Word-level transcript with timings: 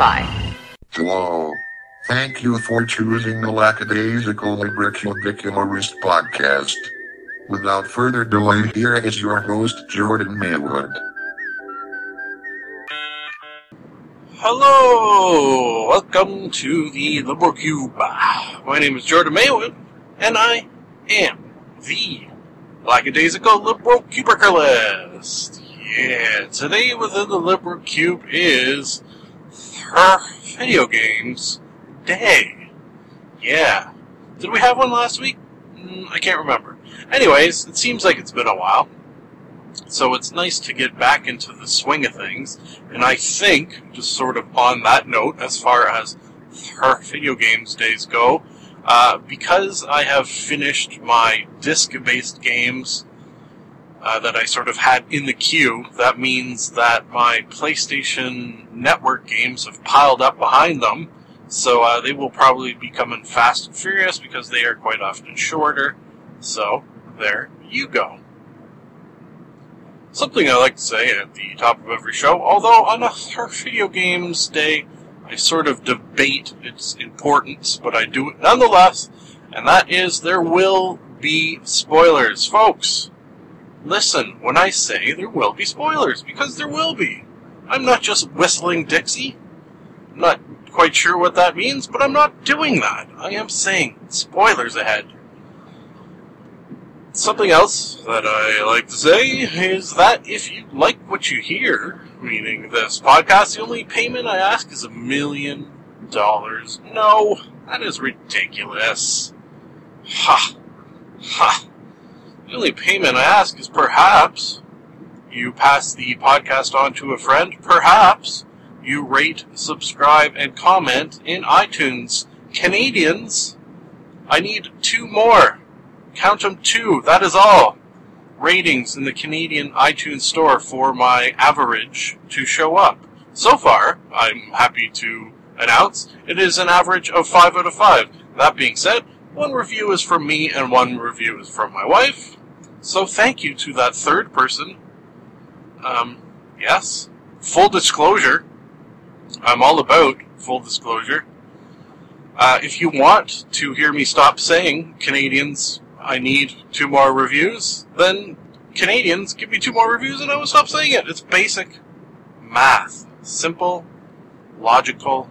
Wi-Fi. 0.00 0.56
Hello. 0.92 1.52
Thank 2.06 2.42
you 2.42 2.58
for 2.58 2.86
choosing 2.86 3.42
the 3.42 3.50
Lackadaisical 3.50 4.56
Libricubicularist 4.56 6.00
podcast. 6.00 6.74
Without 7.50 7.86
further 7.86 8.24
delay, 8.24 8.70
here 8.74 8.94
is 8.94 9.20
your 9.20 9.40
host, 9.40 9.76
Jordan 9.90 10.38
Maywood. 10.38 10.90
Hello! 14.36 15.88
Welcome 15.90 16.50
to 16.50 16.90
the 16.90 17.22
Liberal 17.22 17.52
Cube. 17.52 17.94
My 17.98 18.78
name 18.80 18.96
is 18.96 19.04
Jordan 19.04 19.34
Maywood, 19.34 19.74
and 20.18 20.38
I 20.38 20.66
am 21.10 21.52
the 21.86 22.26
Lackadaisical 22.86 23.62
Liberal 23.62 24.02
Cubiculist. 24.04 25.60
Yeah, 25.94 26.46
today 26.46 26.94
within 26.94 27.28
the 27.28 27.38
Liberal 27.38 27.80
Cube 27.80 28.22
is 28.30 29.02
her 29.90 30.20
video 30.42 30.86
games 30.86 31.60
day. 32.06 32.70
Yeah. 33.42 33.92
Did 34.38 34.52
we 34.52 34.60
have 34.60 34.78
one 34.78 34.90
last 34.90 35.20
week? 35.20 35.36
Mm, 35.76 36.10
I 36.10 36.18
can't 36.18 36.38
remember. 36.38 36.76
Anyways, 37.10 37.66
it 37.66 37.76
seems 37.76 38.04
like 38.04 38.18
it's 38.18 38.32
been 38.32 38.46
a 38.46 38.56
while. 38.56 38.88
So 39.86 40.14
it's 40.14 40.30
nice 40.30 40.58
to 40.60 40.72
get 40.72 40.98
back 40.98 41.26
into 41.26 41.52
the 41.52 41.66
swing 41.66 42.06
of 42.06 42.14
things. 42.14 42.58
And 42.92 43.04
I 43.04 43.16
think, 43.16 43.92
just 43.92 44.12
sort 44.12 44.36
of 44.36 44.56
on 44.56 44.82
that 44.82 45.08
note, 45.08 45.40
as 45.40 45.60
far 45.60 45.88
as 45.88 46.16
her 46.76 47.00
video 47.02 47.34
games 47.34 47.74
days 47.74 48.06
go, 48.06 48.42
uh, 48.84 49.18
because 49.18 49.84
I 49.84 50.04
have 50.04 50.28
finished 50.28 51.00
my 51.00 51.46
disc 51.60 51.92
based 52.04 52.40
games 52.40 53.04
uh, 54.02 54.18
that 54.20 54.36
I 54.36 54.44
sort 54.44 54.68
of 54.68 54.78
had 54.78 55.04
in 55.10 55.26
the 55.26 55.32
queue, 55.32 55.86
that 55.98 56.18
means 56.18 56.70
that 56.70 57.10
my 57.10 57.44
PlayStation 57.50 58.70
Network 58.72 59.26
games 59.26 59.66
have 59.66 59.84
piled 59.84 60.22
up 60.22 60.38
behind 60.38 60.82
them. 60.82 61.10
So 61.48 61.82
uh, 61.82 62.00
they 62.00 62.12
will 62.12 62.30
probably 62.30 62.74
be 62.74 62.90
coming 62.90 63.24
fast 63.24 63.66
and 63.66 63.76
furious 63.76 64.18
because 64.18 64.48
they 64.48 64.64
are 64.64 64.74
quite 64.74 65.00
often 65.00 65.34
shorter. 65.36 65.96
So 66.38 66.84
there 67.18 67.50
you 67.68 67.88
go. 67.88 68.20
Something 70.12 70.48
I 70.48 70.54
like 70.54 70.76
to 70.76 70.82
say 70.82 71.16
at 71.16 71.34
the 71.34 71.54
top 71.56 71.84
of 71.84 71.90
every 71.90 72.12
show, 72.12 72.42
although 72.42 72.84
on 72.84 73.02
a 73.02 73.10
video 73.48 73.88
games 73.88 74.48
day, 74.48 74.86
I 75.24 75.36
sort 75.36 75.68
of 75.68 75.84
debate 75.84 76.54
its 76.62 76.94
importance, 76.94 77.76
but 77.80 77.94
I 77.94 78.06
do 78.06 78.30
it 78.30 78.40
nonetheless, 78.40 79.10
and 79.52 79.66
that 79.68 79.88
is 79.88 80.20
there 80.20 80.42
will 80.42 80.98
be 81.20 81.60
spoilers. 81.62 82.46
Folks, 82.46 83.12
listen 83.84 84.38
when 84.40 84.56
I 84.56 84.70
say 84.70 85.12
there 85.12 85.28
will 85.28 85.52
be 85.52 85.64
spoilers, 85.64 86.22
because 86.22 86.56
there 86.56 86.68
will 86.68 86.94
be. 86.94 87.24
I'm 87.68 87.84
not 87.84 88.02
just 88.02 88.30
whistling 88.32 88.84
Dixie. 88.84 89.36
I'm 90.12 90.20
not 90.20 90.40
quite 90.70 90.94
sure 90.94 91.16
what 91.16 91.34
that 91.34 91.56
means, 91.56 91.86
but 91.86 92.02
I'm 92.02 92.12
not 92.12 92.44
doing 92.44 92.80
that. 92.80 93.08
I 93.16 93.30
am 93.30 93.48
saying 93.48 93.98
spoilers 94.08 94.76
ahead. 94.76 95.06
Something 97.12 97.50
else 97.50 97.96
that 98.06 98.24
I 98.24 98.64
like 98.64 98.86
to 98.86 98.96
say 98.96 99.40
is 99.40 99.94
that 99.94 100.28
if 100.28 100.50
you 100.50 100.66
like 100.72 100.98
what 101.10 101.30
you 101.30 101.40
hear, 101.40 102.00
meaning 102.22 102.70
this 102.70 103.00
podcast, 103.00 103.56
the 103.56 103.62
only 103.62 103.84
payment 103.84 104.26
I 104.26 104.38
ask 104.38 104.70
is 104.70 104.84
a 104.84 104.90
million 104.90 105.70
dollars. 106.10 106.80
No, 106.92 107.40
that 107.66 107.82
is 107.82 108.00
ridiculous. 108.00 109.32
Ha! 110.06 110.56
Ha! 111.20 111.69
The 112.50 112.56
only 112.56 112.72
payment 112.72 113.14
I 113.14 113.22
ask 113.22 113.60
is 113.60 113.68
perhaps 113.68 114.60
you 115.30 115.52
pass 115.52 115.94
the 115.94 116.16
podcast 116.16 116.74
on 116.74 116.94
to 116.94 117.12
a 117.12 117.18
friend, 117.18 117.54
perhaps 117.62 118.44
you 118.82 119.06
rate, 119.06 119.44
subscribe, 119.54 120.32
and 120.34 120.56
comment 120.56 121.20
in 121.24 121.44
iTunes. 121.44 122.26
Canadians, 122.52 123.56
I 124.28 124.40
need 124.40 124.70
two 124.82 125.06
more. 125.06 125.60
Count 126.16 126.40
them 126.40 126.56
two, 126.56 127.04
that 127.06 127.22
is 127.22 127.36
all. 127.36 127.78
Ratings 128.36 128.96
in 128.96 129.04
the 129.04 129.12
Canadian 129.12 129.70
iTunes 129.70 130.22
store 130.22 130.58
for 130.58 130.92
my 130.92 131.32
average 131.38 132.18
to 132.30 132.44
show 132.44 132.76
up. 132.76 132.98
So 133.32 133.56
far, 133.56 134.00
I'm 134.12 134.50
happy 134.54 134.90
to 134.94 135.30
announce 135.56 136.12
it 136.26 136.40
is 136.40 136.58
an 136.58 136.68
average 136.68 137.10
of 137.10 137.28
5 137.28 137.54
out 137.54 137.66
of 137.66 137.74
5. 137.74 138.08
That 138.38 138.56
being 138.56 138.74
said, 138.74 139.04
one 139.34 139.52
review 139.52 139.92
is 139.92 140.02
from 140.02 140.26
me 140.26 140.50
and 140.50 140.72
one 140.72 140.98
review 140.98 141.38
is 141.38 141.48
from 141.48 141.72
my 141.72 141.86
wife. 141.86 142.36
So 142.80 143.06
thank 143.06 143.44
you 143.44 143.54
to 143.56 143.72
that 143.74 143.94
third 143.94 144.32
person. 144.32 144.76
Um, 145.84 146.18
yes. 146.58 147.08
Full 147.40 147.68
disclosure, 147.68 148.44
I'm 149.42 149.62
all 149.62 149.78
about 149.78 150.18
full 150.36 150.60
disclosure. 150.60 151.24
Uh, 152.36 152.58
if 152.62 152.80
you 152.80 152.90
want 152.90 153.50
to 153.52 153.74
hear 153.74 153.92
me 153.92 154.04
stop 154.04 154.38
saying 154.38 154.96
Canadians 154.98 155.80
I 156.00 156.18
need 156.18 156.54
two 156.72 156.88
more 156.88 157.12
reviews, 157.12 157.86
then 157.96 158.36
Canadians, 158.74 159.34
give 159.34 159.50
me 159.50 159.58
two 159.58 159.72
more 159.72 159.92
reviews 159.92 160.20
and 160.20 160.30
I 160.30 160.36
will 160.36 160.46
stop 160.46 160.68
saying 160.68 160.92
it. 160.92 161.08
It's 161.08 161.20
basic 161.20 161.78
math. 162.40 163.06
Simple, 163.22 163.84
logical, 164.58 165.28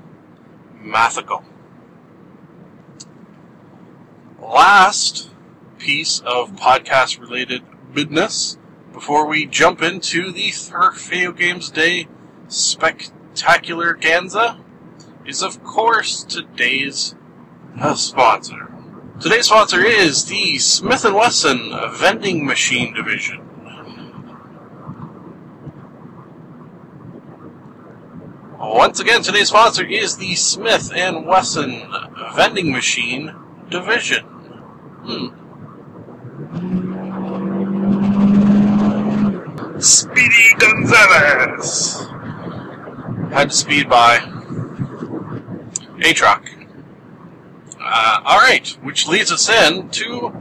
mathical. 0.80 1.44
Last 4.40 5.32
piece 5.80 6.20
of 6.20 6.52
podcast 6.52 7.20
related 7.20 7.64
business 7.94 8.58
before 8.94 9.26
we 9.26 9.46
jump 9.46 9.82
into 9.82 10.32
the 10.32 10.52
third 10.52 10.96
Video 10.98 11.32
Games 11.32 11.72
Day 11.72 12.08
spectacular 12.48 13.96
Ganza 13.96 14.60
is, 15.26 15.42
of 15.42 15.64
course, 15.64 16.24
today's 16.24 17.16
uh, 17.80 17.96
sponsor. 17.96 18.72
Today's 19.20 19.46
sponsor 19.46 19.84
is 19.86 20.26
the 20.26 20.58
Smith 20.58 21.04
& 21.04 21.14
Wesson 21.14 21.72
Vending 21.94 22.46
Machine 22.46 22.94
Division. 22.94 23.46
Once 28.60 29.00
again, 29.00 29.22
today's 29.22 29.48
sponsor 29.48 29.86
is 29.86 30.18
the 30.18 30.36
Smith 30.36 30.92
& 30.94 30.96
Wesson 30.96 31.92
Vending 32.36 32.72
Machine 32.72 33.34
Division. 33.70 34.26
Hmm. 34.26 35.39
Speedy 39.80 40.54
Gonzalez! 40.58 42.06
Had 43.32 43.50
to 43.50 43.56
speed 43.56 43.90
by 43.90 44.18
a 46.04 46.14
truck. 46.14 46.50
Uh, 47.80 48.22
alright, 48.26 48.78
which 48.82 49.08
leads 49.08 49.32
us 49.32 49.48
in 49.50 49.90
to 49.92 50.34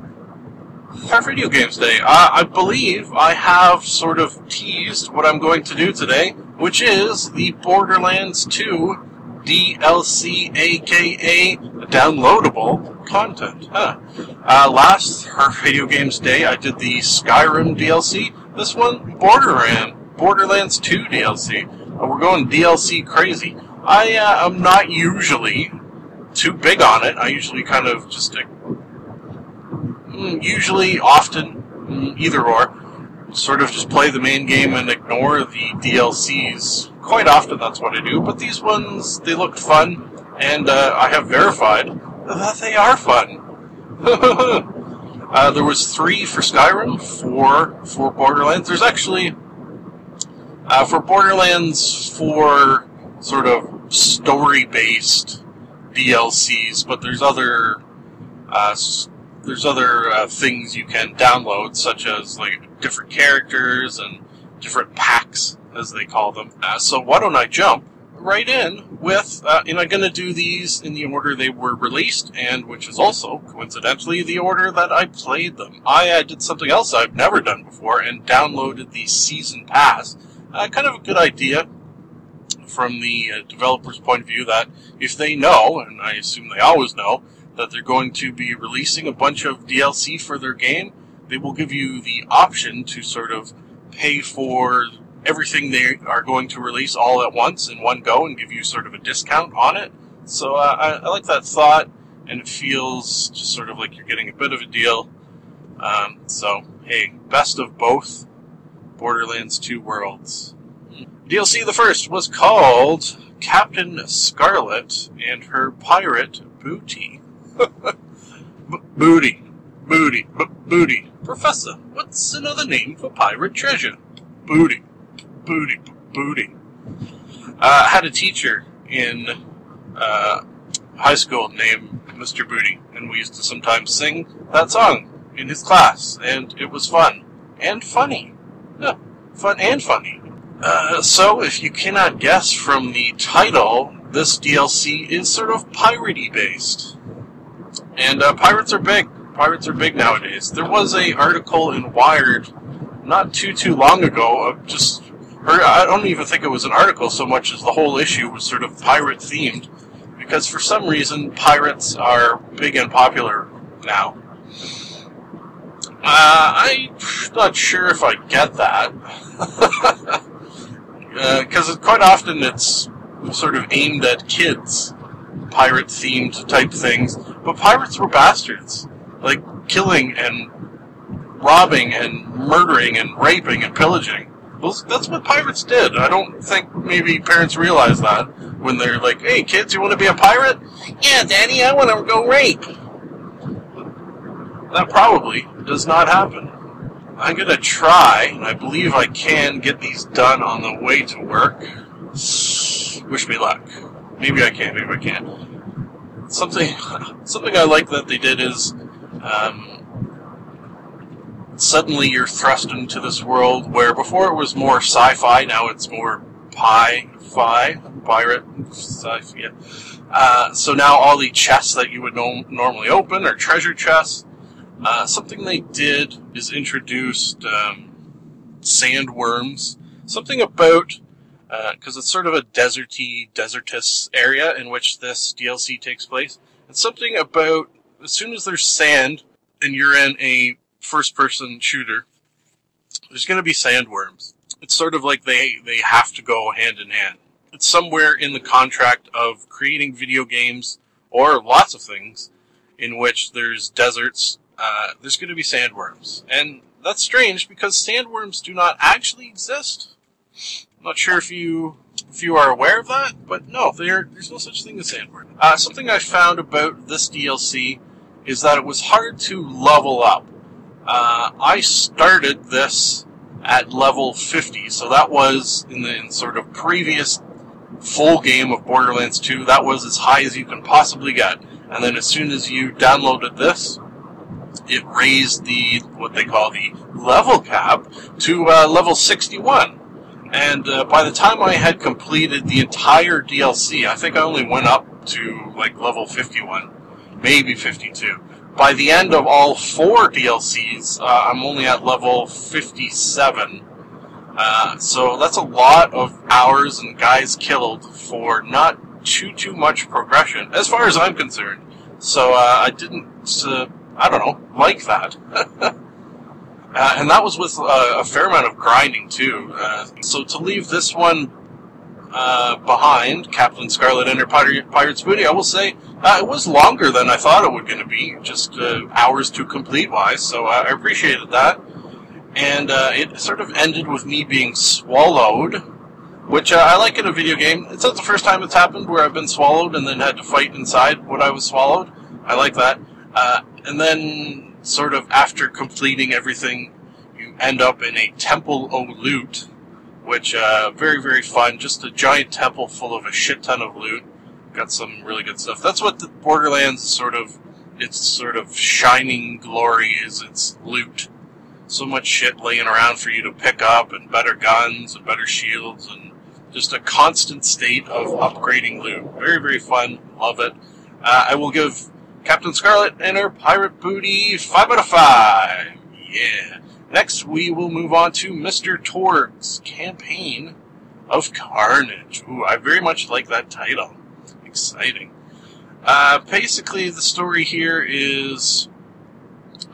our 1.12 1.22
video 1.22 1.48
games 1.48 1.76
day. 1.76 1.98
Uh, 2.02 2.30
I 2.32 2.42
believe 2.42 3.12
I 3.12 3.34
have 3.34 3.84
sort 3.84 4.18
of 4.18 4.48
teased 4.48 5.12
what 5.12 5.24
I'm 5.24 5.38
going 5.38 5.62
to 5.64 5.74
do 5.76 5.92
today, 5.92 6.30
which 6.56 6.82
is 6.82 7.30
the 7.30 7.52
Borderlands 7.52 8.44
2 8.44 9.08
DLC, 9.44 10.56
aka 10.56 11.56
downloadable 11.56 13.06
content. 13.06 13.68
Huh. 13.70 13.98
Uh, 14.44 14.70
last 14.70 15.24
her 15.36 15.50
video 15.62 15.86
games 15.86 16.18
day, 16.18 16.44
I 16.44 16.56
did 16.56 16.78
the 16.78 16.98
Skyrim 16.98 17.78
DLC. 17.78 18.34
This 18.58 18.74
one, 18.74 19.16
Borderland, 19.20 20.16
Borderlands 20.16 20.80
2 20.80 21.04
DLC. 21.04 21.64
Uh, 21.64 22.08
we're 22.08 22.18
going 22.18 22.48
DLC 22.48 23.06
crazy. 23.06 23.56
I 23.84 24.16
uh, 24.16 24.46
am 24.46 24.60
not 24.60 24.90
usually 24.90 25.70
too 26.34 26.54
big 26.54 26.82
on 26.82 27.06
it. 27.06 27.16
I 27.16 27.28
usually 27.28 27.62
kind 27.62 27.86
of 27.86 28.10
just, 28.10 28.34
uh, 28.34 28.40
mm, 30.08 30.42
usually, 30.42 30.98
often, 30.98 31.62
mm, 31.88 32.18
either 32.18 32.44
or, 32.44 32.74
sort 33.30 33.62
of 33.62 33.70
just 33.70 33.90
play 33.90 34.10
the 34.10 34.18
main 34.18 34.44
game 34.44 34.74
and 34.74 34.90
ignore 34.90 35.44
the 35.44 35.70
DLCs. 35.76 37.00
Quite 37.00 37.28
often 37.28 37.60
that's 37.60 37.80
what 37.80 37.96
I 37.96 38.00
do, 38.04 38.20
but 38.20 38.40
these 38.40 38.60
ones, 38.60 39.20
they 39.20 39.36
looked 39.36 39.60
fun, 39.60 40.10
and 40.40 40.68
uh, 40.68 40.96
I 40.96 41.10
have 41.10 41.28
verified 41.28 41.86
that 42.26 42.56
they 42.56 42.74
are 42.74 42.96
fun. 42.96 44.74
uh, 45.30 45.50
there 45.50 45.64
was 45.64 45.94
three 45.94 46.24
for 46.24 46.40
Skyrim, 46.40 47.00
four 47.00 47.84
for 47.84 48.10
Borderlands. 48.10 48.68
There's 48.68 48.82
actually, 48.82 49.34
uh, 50.66 50.84
for 50.86 51.00
Borderlands, 51.00 52.08
for 52.16 52.86
sort 53.20 53.46
of 53.46 53.92
story-based 53.92 55.44
DLCs, 55.92 56.86
but 56.86 57.02
there's 57.02 57.22
other 57.22 57.76
uh, 58.48 58.74
there's 59.42 59.64
other 59.64 60.10
uh, 60.10 60.26
things 60.26 60.76
you 60.76 60.86
can 60.86 61.14
download, 61.14 61.76
such 61.76 62.06
as 62.06 62.38
like 62.38 62.80
different 62.80 63.10
characters 63.10 63.98
and 63.98 64.24
different 64.60 64.94
packs, 64.94 65.58
as 65.76 65.92
they 65.92 66.04
call 66.04 66.32
them. 66.32 66.50
Uh, 66.62 66.78
so 66.78 67.00
why 67.00 67.20
don't 67.20 67.36
I 67.36 67.46
jump 67.46 67.84
right 68.28 68.46
in 68.46 68.98
with, 69.00 69.42
uh, 69.46 69.62
and 69.66 69.80
I'm 69.80 69.88
going 69.88 70.02
to 70.02 70.10
do 70.10 70.34
these 70.34 70.82
in 70.82 70.92
the 70.92 71.06
order 71.06 71.34
they 71.34 71.48
were 71.48 71.74
released, 71.74 72.30
and 72.36 72.66
which 72.66 72.86
is 72.86 72.98
also 72.98 73.38
coincidentally 73.38 74.22
the 74.22 74.38
order 74.38 74.70
that 74.70 74.92
I 74.92 75.06
played 75.06 75.56
them. 75.56 75.80
I 75.86 76.10
uh, 76.10 76.22
did 76.24 76.42
something 76.42 76.70
else 76.70 76.92
I've 76.92 77.16
never 77.16 77.40
done 77.40 77.64
before 77.64 78.00
and 78.02 78.26
downloaded 78.26 78.92
the 78.92 79.06
season 79.06 79.64
pass. 79.64 80.18
Uh, 80.52 80.68
kind 80.68 80.86
of 80.86 80.96
a 80.96 80.98
good 80.98 81.16
idea 81.16 81.68
from 82.66 83.00
the 83.00 83.32
uh, 83.32 83.42
developer's 83.48 83.98
point 83.98 84.20
of 84.20 84.28
view 84.28 84.44
that 84.44 84.68
if 85.00 85.16
they 85.16 85.34
know, 85.34 85.80
and 85.80 85.98
I 85.98 86.12
assume 86.12 86.50
they 86.50 86.60
always 86.60 86.94
know, 86.94 87.22
that 87.56 87.70
they're 87.70 87.80
going 87.80 88.12
to 88.12 88.30
be 88.30 88.54
releasing 88.54 89.08
a 89.08 89.12
bunch 89.12 89.46
of 89.46 89.66
DLC 89.66 90.20
for 90.20 90.38
their 90.38 90.52
game, 90.52 90.92
they 91.28 91.38
will 91.38 91.54
give 91.54 91.72
you 91.72 92.02
the 92.02 92.24
option 92.28 92.84
to 92.84 93.02
sort 93.02 93.32
of 93.32 93.54
pay 93.90 94.20
for 94.20 94.84
everything 95.28 95.70
they 95.70 95.98
are 96.06 96.22
going 96.22 96.48
to 96.48 96.60
release 96.60 96.96
all 96.96 97.22
at 97.22 97.32
once 97.32 97.68
in 97.68 97.82
one 97.82 98.00
go 98.00 98.26
and 98.26 98.38
give 98.38 98.50
you 98.50 98.64
sort 98.64 98.86
of 98.86 98.94
a 98.94 98.98
discount 98.98 99.52
on 99.54 99.76
it. 99.76 99.92
So 100.24 100.54
uh, 100.54 100.76
I, 100.78 100.90
I, 100.90 101.08
like 101.08 101.24
that 101.24 101.44
thought, 101.44 101.90
and 102.26 102.40
it 102.40 102.48
feels 102.48 103.28
just 103.30 103.52
sort 103.52 103.68
of 103.68 103.78
like 103.78 103.96
you're 103.96 104.06
getting 104.06 104.28
a 104.28 104.32
bit 104.32 104.52
of 104.52 104.60
a 104.60 104.66
deal. 104.66 105.08
Um, 105.78 106.20
so, 106.26 106.62
hey, 106.84 107.12
best 107.28 107.58
of 107.58 107.78
both 107.78 108.26
Borderlands 108.96 109.58
2 109.58 109.80
worlds. 109.80 110.54
DLC 111.28 111.64
the 111.64 111.72
first 111.72 112.10
was 112.10 112.26
called 112.26 113.16
Captain 113.40 114.06
Scarlett 114.08 115.10
and 115.24 115.44
her 115.44 115.70
pirate 115.70 116.40
booty. 116.60 117.20
B- 118.70 118.78
booty. 118.96 119.42
Booty. 119.86 120.26
B- 120.36 120.44
booty. 120.66 121.10
Professor, 121.22 121.74
what's 121.92 122.34
another 122.34 122.66
name 122.66 122.96
for 122.96 123.10
pirate 123.10 123.54
treasure? 123.54 123.96
Booty. 124.46 124.82
Booty. 125.48 125.80
Booty. 126.12 126.54
Uh, 127.58 127.84
I 127.86 127.88
had 127.88 128.04
a 128.04 128.10
teacher 128.10 128.66
in 128.86 129.26
uh, 129.96 130.42
high 130.96 131.14
school 131.14 131.48
named 131.48 132.02
Mr. 132.08 132.46
Booty, 132.46 132.80
and 132.94 133.08
we 133.08 133.16
used 133.16 133.32
to 133.32 133.42
sometimes 133.42 133.94
sing 133.94 134.26
that 134.52 134.70
song 134.70 135.10
in 135.38 135.48
his 135.48 135.62
class, 135.62 136.18
and 136.22 136.54
it 136.60 136.66
was 136.66 136.86
fun 136.86 137.24
and 137.58 137.82
funny. 137.82 138.34
Yeah, 138.78 138.96
fun 139.32 139.58
and 139.58 139.82
funny. 139.82 140.20
Uh, 140.62 141.00
so, 141.00 141.42
if 141.42 141.62
you 141.62 141.70
cannot 141.70 142.18
guess 142.18 142.52
from 142.52 142.92
the 142.92 143.14
title, 143.16 143.96
this 144.10 144.38
DLC 144.38 145.08
is 145.08 145.32
sort 145.32 145.50
of 145.50 145.70
piratey 145.72 146.30
based, 146.30 146.98
and 147.96 148.22
uh, 148.22 148.34
pirates 148.34 148.74
are 148.74 148.78
big. 148.78 149.08
Pirates 149.32 149.66
are 149.66 149.72
big 149.72 149.96
nowadays. 149.96 150.50
There 150.52 150.68
was 150.68 150.94
a 150.94 151.14
article 151.14 151.70
in 151.70 151.92
Wired 151.94 152.52
not 153.08 153.32
too 153.32 153.54
too 153.54 153.74
long 153.74 154.04
ago 154.04 154.50
of 154.50 154.66
just, 154.66 155.02
or 155.46 155.62
I 155.62 155.84
don't 155.86 156.06
even 156.06 156.26
think 156.26 156.44
it 156.44 156.48
was 156.48 156.64
an 156.64 156.72
article 156.72 157.10
so 157.10 157.26
much 157.26 157.52
as 157.52 157.60
the 157.60 157.72
whole 157.72 157.98
issue 157.98 158.28
was 158.28 158.44
sort 158.44 158.62
of 158.62 158.80
pirate 158.80 159.18
themed, 159.18 159.68
because 160.18 160.46
for 160.46 160.58
some 160.58 160.86
reason 160.86 161.30
pirates 161.32 161.96
are 161.96 162.38
big 162.56 162.76
and 162.76 162.90
popular 162.90 163.48
now. 163.84 164.16
Uh, 166.02 166.52
I'm 166.56 166.96
not 167.34 167.56
sure 167.56 167.88
if 167.88 168.02
I 168.02 168.14
get 168.26 168.54
that. 168.54 168.92
Because 171.44 171.70
uh, 171.70 171.76
quite 171.80 172.00
often 172.00 172.42
it's 172.42 172.88
sort 173.32 173.56
of 173.56 173.66
aimed 173.70 174.04
at 174.04 174.28
kids, 174.28 174.94
pirate 175.50 175.88
themed 175.88 176.46
type 176.46 176.72
things. 176.72 177.16
But 177.16 177.56
pirates 177.56 177.98
were 177.98 178.08
bastards. 178.08 178.86
Like, 179.20 179.42
killing 179.68 180.14
and 180.16 180.50
robbing 181.42 181.92
and 181.92 182.26
murdering 182.34 182.96
and 182.96 183.18
raping 183.18 183.64
and 183.64 183.74
pillaging. 183.74 184.27
Well, 184.60 184.72
that's 184.88 185.08
what 185.08 185.24
pirates 185.24 185.62
did. 185.62 185.96
I 185.96 186.08
don't 186.08 186.42
think 186.42 186.74
maybe 186.74 187.20
parents 187.20 187.56
realize 187.56 188.00
that 188.00 188.24
when 188.58 188.76
they're 188.76 188.98
like, 188.98 189.20
hey, 189.20 189.44
kids, 189.44 189.72
you 189.72 189.80
want 189.80 189.92
to 189.92 189.96
be 189.96 190.06
a 190.06 190.14
pirate? 190.14 190.58
Yeah, 191.00 191.22
Daddy, 191.22 191.62
I 191.62 191.72
want 191.72 191.90
to 191.90 192.02
go 192.04 192.26
rape. 192.26 192.62
That 194.72 194.90
probably 194.90 195.46
does 195.64 195.86
not 195.86 196.08
happen. 196.08 196.50
I'm 197.16 197.36
to 197.36 197.56
try, 197.56 198.30
and 198.32 198.44
I 198.44 198.52
believe 198.54 198.94
I 198.94 199.06
can 199.06 199.60
get 199.60 199.80
these 199.80 200.04
done 200.04 200.42
on 200.42 200.62
the 200.62 200.84
way 200.84 201.02
to 201.02 201.20
work. 201.20 201.60
Wish 202.12 203.28
me 203.28 203.38
luck. 203.38 203.60
Maybe 204.18 204.42
I 204.42 204.50
can, 204.50 204.74
maybe 204.74 204.92
I 204.92 204.96
can't. 204.96 206.32
Something, 206.32 206.74
something 207.24 207.56
I 207.56 207.64
like 207.64 207.90
that 207.90 208.08
they 208.08 208.18
did 208.18 208.40
is, 208.40 208.72
um, 209.22 209.77
suddenly 211.58 212.08
you're 212.08 212.26
thrust 212.26 212.70
into 212.70 213.00
this 213.00 213.22
world 213.22 213.70
where 213.72 213.94
before 213.94 214.28
it 214.28 214.34
was 214.34 214.54
more 214.54 214.78
sci-fi, 214.78 215.44
now 215.44 215.68
it's 215.68 215.90
more 215.90 216.24
pi-fi, 216.52 217.74
pirate, 218.04 218.44
sci-fi. 218.70 219.38
Yeah. 219.38 219.50
Uh, 220.10 220.52
so 220.54 220.72
now 220.72 220.96
all 220.96 221.18
the 221.18 221.30
chests 221.30 221.74
that 221.74 221.90
you 221.90 222.00
would 222.02 222.14
no- 222.14 222.44
normally 222.48 222.88
open 222.88 223.26
are 223.26 223.34
treasure 223.34 223.74
chests. 223.74 224.24
Uh, 224.84 225.06
something 225.06 225.44
they 225.44 225.60
did 225.60 226.16
is 226.34 226.52
introduced 226.52 227.44
um, 227.44 227.92
sandworms. 228.60 229.76
Something 230.06 230.40
about 230.40 231.00
because 231.48 231.96
uh, 231.96 232.00
it's 232.00 232.10
sort 232.10 232.26
of 232.26 232.34
a 232.34 232.42
deserty, 232.42 233.28
desertous 233.32 234.10
area 234.12 234.54
in 234.54 234.68
which 234.68 235.00
this 235.00 235.34
DLC 235.34 235.80
takes 235.80 236.04
place. 236.04 236.38
It's 236.68 236.80
something 236.80 237.16
about 237.16 237.70
as 238.02 238.12
soon 238.12 238.32
as 238.32 238.44
there's 238.44 238.66
sand 238.66 239.22
and 239.62 239.74
you're 239.74 239.96
in 239.96 240.16
a 240.20 240.58
first-person 240.88 241.60
shooter, 241.60 242.06
there's 243.08 243.24
going 243.24 243.38
to 243.38 243.42
be 243.42 243.52
sandworms. 243.52 244.34
It's 244.60 244.74
sort 244.74 244.94
of 244.94 245.04
like 245.04 245.24
they 245.24 245.56
they 245.64 245.78
have 245.78 246.12
to 246.14 246.22
go 246.22 246.52
hand 246.52 246.78
in 246.78 246.90
hand. 246.90 247.18
It's 247.52 247.66
somewhere 247.66 248.14
in 248.14 248.32
the 248.32 248.40
contract 248.40 249.08
of 249.14 249.48
creating 249.48 249.94
video 249.94 250.24
games 250.24 250.78
or 251.10 251.40
lots 251.42 251.74
of 251.74 251.80
things 251.80 252.30
in 252.78 252.98
which 252.98 253.32
there's 253.32 253.68
deserts 253.68 254.38
uh, 254.58 254.88
there's 255.00 255.16
going 255.16 255.28
to 255.28 255.36
be 255.36 255.42
sandworms. 255.42 256.24
And 256.28 256.62
that's 256.84 257.02
strange 257.02 257.48
because 257.48 257.76
sandworms 257.76 258.42
do 258.42 258.52
not 258.52 258.76
actually 258.80 259.28
exist. 259.28 259.90
I'm 260.78 260.84
not 260.84 260.98
sure 260.98 261.18
if 261.18 261.30
you 261.30 261.76
if 262.10 262.22
you 262.22 262.36
are 262.36 262.50
aware 262.50 262.80
of 262.80 262.88
that, 262.88 263.26
but 263.26 263.48
no, 263.48 263.72
there's 263.72 264.30
no 264.30 264.38
such 264.38 264.62
thing 264.62 264.78
as 264.78 264.92
sandworm. 264.92 265.26
Uh, 265.40 265.56
something 265.56 265.90
I 265.90 265.98
found 265.98 266.38
about 266.38 266.88
this 266.88 267.08
DLC 267.08 267.80
is 268.24 268.42
that 268.42 268.58
it 268.58 268.64
was 268.64 268.82
hard 268.82 269.18
to 269.20 269.46
level 269.48 270.02
up. 270.02 270.26
Uh, 270.88 271.32
I 271.38 271.60
started 271.60 272.44
this 272.44 273.04
at 273.44 273.74
level 273.74 274.14
50, 274.14 274.70
so 274.70 274.88
that 274.88 275.10
was 275.10 275.66
in 275.68 275.82
the 275.82 275.94
in 275.94 276.10
sort 276.10 276.38
of 276.38 276.50
previous 276.54 277.20
full 277.78 278.22
game 278.22 278.50
of 278.52 278.64
Borderlands 278.64 279.20
2. 279.20 279.44
That 279.44 279.66
was 279.66 279.84
as 279.84 279.98
high 279.98 280.22
as 280.22 280.34
you 280.34 280.46
can 280.46 280.62
possibly 280.62 281.12
get. 281.12 281.42
And 281.70 281.84
then 281.84 281.94
as 281.98 282.06
soon 282.06 282.30
as 282.30 282.50
you 282.50 282.72
downloaded 282.72 283.36
this, 283.36 283.78
it 284.66 284.82
raised 284.86 285.44
the 285.44 285.80
what 285.96 286.14
they 286.14 286.24
call 286.24 286.50
the 286.50 286.72
level 286.94 287.40
cap 287.40 287.86
to 288.20 288.46
uh, 288.48 288.66
level 288.66 288.94
61. 288.94 290.30
And 290.32 290.66
uh, 290.66 290.84
by 290.84 291.04
the 291.04 291.12
time 291.12 291.42
I 291.42 291.52
had 291.52 291.80
completed 291.80 292.48
the 292.48 292.60
entire 292.60 293.20
DLC, 293.20 293.86
I 293.86 293.94
think 293.94 294.16
I 294.16 294.22
only 294.22 294.46
went 294.46 294.66
up 294.66 295.04
to 295.08 295.52
like 295.54 295.78
level 295.78 296.06
51, 296.06 296.70
maybe 297.22 297.54
52. 297.54 298.20
By 298.58 298.72
the 298.72 298.90
end 298.90 299.14
of 299.14 299.24
all 299.24 299.54
four 299.54 300.10
DLCs, 300.10 301.00
uh, 301.00 301.04
I'm 301.04 301.44
only 301.44 301.66
at 301.66 301.84
level 301.84 302.26
57. 302.26 303.64
Uh, 304.36 304.78
so 304.78 305.16
that's 305.16 305.36
a 305.36 305.42
lot 305.42 305.94
of 305.94 306.20
hours 306.28 306.80
and 306.80 306.98
guys 306.98 307.36
killed 307.36 307.84
for 307.84 308.42
not 308.42 309.04
too 309.04 309.32
too 309.32 309.54
much 309.54 309.88
progression, 309.88 310.52
as 310.54 310.66
far 310.66 310.88
as 310.88 310.96
I'm 310.96 311.14
concerned. 311.14 311.62
So 312.00 312.32
uh, 312.32 312.64
I 312.66 312.70
didn't 312.70 313.44
uh, 313.46 313.66
I 313.96 314.08
don't 314.08 314.26
know, 314.26 314.58
like 314.58 314.84
that. 314.86 315.16
uh, 315.32 315.74
and 316.74 317.08
that 317.10 317.22
was 317.22 317.38
with 317.38 317.56
uh, 317.60 318.00
a 318.00 318.04
fair 318.04 318.26
amount 318.26 318.48
of 318.48 318.56
grinding 318.56 319.08
too. 319.08 319.54
So 320.00 320.24
to 320.24 320.38
leave 320.38 320.66
this 320.66 320.92
one 320.96 321.30
behind, 322.10 323.30
Captain 323.30 323.70
Scarlett 323.70 324.08
and 324.08 324.18
her 324.18 324.26
Pirate's 324.26 325.02
Booty, 325.02 325.26
I 325.26 325.30
will 325.30 325.44
say 325.44 325.76
uh, 326.02 326.18
it 326.20 326.26
was 326.26 326.46
longer 326.46 326.90
than 326.90 327.08
I 327.08 327.16
thought 327.16 327.44
it 327.44 327.52
was 327.52 327.64
going 327.66 327.82
to 327.82 327.86
be, 327.86 328.16
just 328.22 328.54
uh, 328.54 328.86
hours 328.90 329.30
to 329.30 329.44
complete 329.44 329.90
wise. 329.90 330.22
So 330.22 330.46
I 330.46 330.68
appreciated 330.70 331.30
that. 331.30 331.60
And 332.36 332.70
it 332.70 333.18
sort 333.18 333.40
of 333.40 333.52
ended 333.54 333.88
with 333.88 334.06
me 334.06 334.22
being 334.22 334.54
swallowed, 334.54 335.54
which 336.28 336.52
I 336.52 336.76
like 336.76 336.98
in 336.98 337.06
a 337.06 337.12
video 337.12 337.36
game. 337.36 337.66
It's 337.70 337.82
not 337.82 337.96
the 337.96 338.02
first 338.02 338.24
time 338.24 338.42
it's 338.42 338.54
happened 338.54 338.88
where 338.88 339.02
I've 339.02 339.14
been 339.14 339.26
swallowed 339.26 339.74
and 339.74 339.86
then 339.86 339.98
had 340.00 340.18
to 340.18 340.22
fight 340.22 340.54
inside 340.54 341.06
what 341.06 341.22
I 341.22 341.30
was 341.30 341.46
swallowed. 341.46 341.90
I 342.24 342.34
like 342.34 342.54
that. 342.54 342.78
Uh, 343.14 343.40
and 343.64 343.80
then, 343.80 344.54
sort 344.62 344.94
of 344.94 345.10
after 345.10 345.48
completing 345.48 346.12
everything, 346.12 346.72
you 347.18 347.34
end 347.40 347.60
up 347.60 347.82
in 347.82 347.96
a 347.96 348.12
temple 348.18 348.68
o' 348.70 348.84
loot, 348.84 349.48
which 350.04 350.34
uh, 350.34 350.70
very 350.70 351.00
very 351.00 351.22
fun. 351.22 351.58
Just 351.58 351.82
a 351.84 351.90
giant 351.90 352.30
temple 352.30 352.68
full 352.68 352.94
of 352.94 353.06
a 353.06 353.12
shit 353.12 353.42
ton 353.42 353.62
of 353.62 353.74
loot. 353.74 354.04
Got 354.58 354.72
some 354.72 355.04
really 355.04 355.22
good 355.22 355.38
stuff. 355.38 355.62
That's 355.62 355.80
what 355.80 356.00
the 356.00 356.08
Borderlands 356.08 356.82
sort 356.82 357.14
of 357.14 357.38
its 357.78 357.96
sort 357.96 358.36
of 358.36 358.56
shining 358.56 359.38
glory 359.38 359.90
is. 360.04 360.20
Its 360.20 360.58
loot. 360.64 361.08
So 361.68 361.86
much 361.86 362.08
shit 362.08 362.40
laying 362.40 362.66
around 362.66 362.98
for 362.98 363.10
you 363.10 363.22
to 363.22 363.30
pick 363.30 363.62
up, 363.62 363.92
and 363.92 364.10
better 364.10 364.34
guns 364.34 364.96
and 364.96 365.06
better 365.06 365.28
shields, 365.28 365.86
and 365.88 366.10
just 366.52 366.72
a 366.72 366.80
constant 366.80 367.44
state 367.44 367.86
of 367.86 368.08
upgrading 368.08 368.82
loot. 368.82 369.04
Very 369.16 369.40
very 369.40 369.60
fun. 369.60 370.00
Love 370.18 370.40
it. 370.40 370.54
Uh, 371.04 371.26
I 371.30 371.36
will 371.36 371.52
give 371.52 371.88
Captain 372.24 372.52
Scarlett 372.52 372.94
and 372.98 373.16
her 373.16 373.30
pirate 373.30 373.78
booty, 373.78 374.36
5 374.36 374.70
out 374.72 374.78
of 374.80 374.86
5. 374.86 375.78
Yeah. 376.10 376.58
Next, 376.90 377.24
we 377.24 377.52
will 377.52 377.70
move 377.70 377.92
on 377.92 378.10
to 378.14 378.32
Mr. 378.32 378.82
Torgue's 378.82 379.62
campaign 379.64 380.56
of 381.08 381.32
Carnage. 381.32 382.24
Ooh, 382.28 382.44
I 382.44 382.56
very 382.56 382.80
much 382.80 383.08
like 383.08 383.28
that 383.28 383.50
title. 383.50 383.94
Exciting. 384.48 385.10
Uh, 385.84 386.20
basically, 386.20 386.88
the 386.88 387.02
story 387.02 387.44
here 387.44 387.82
is 387.82 388.68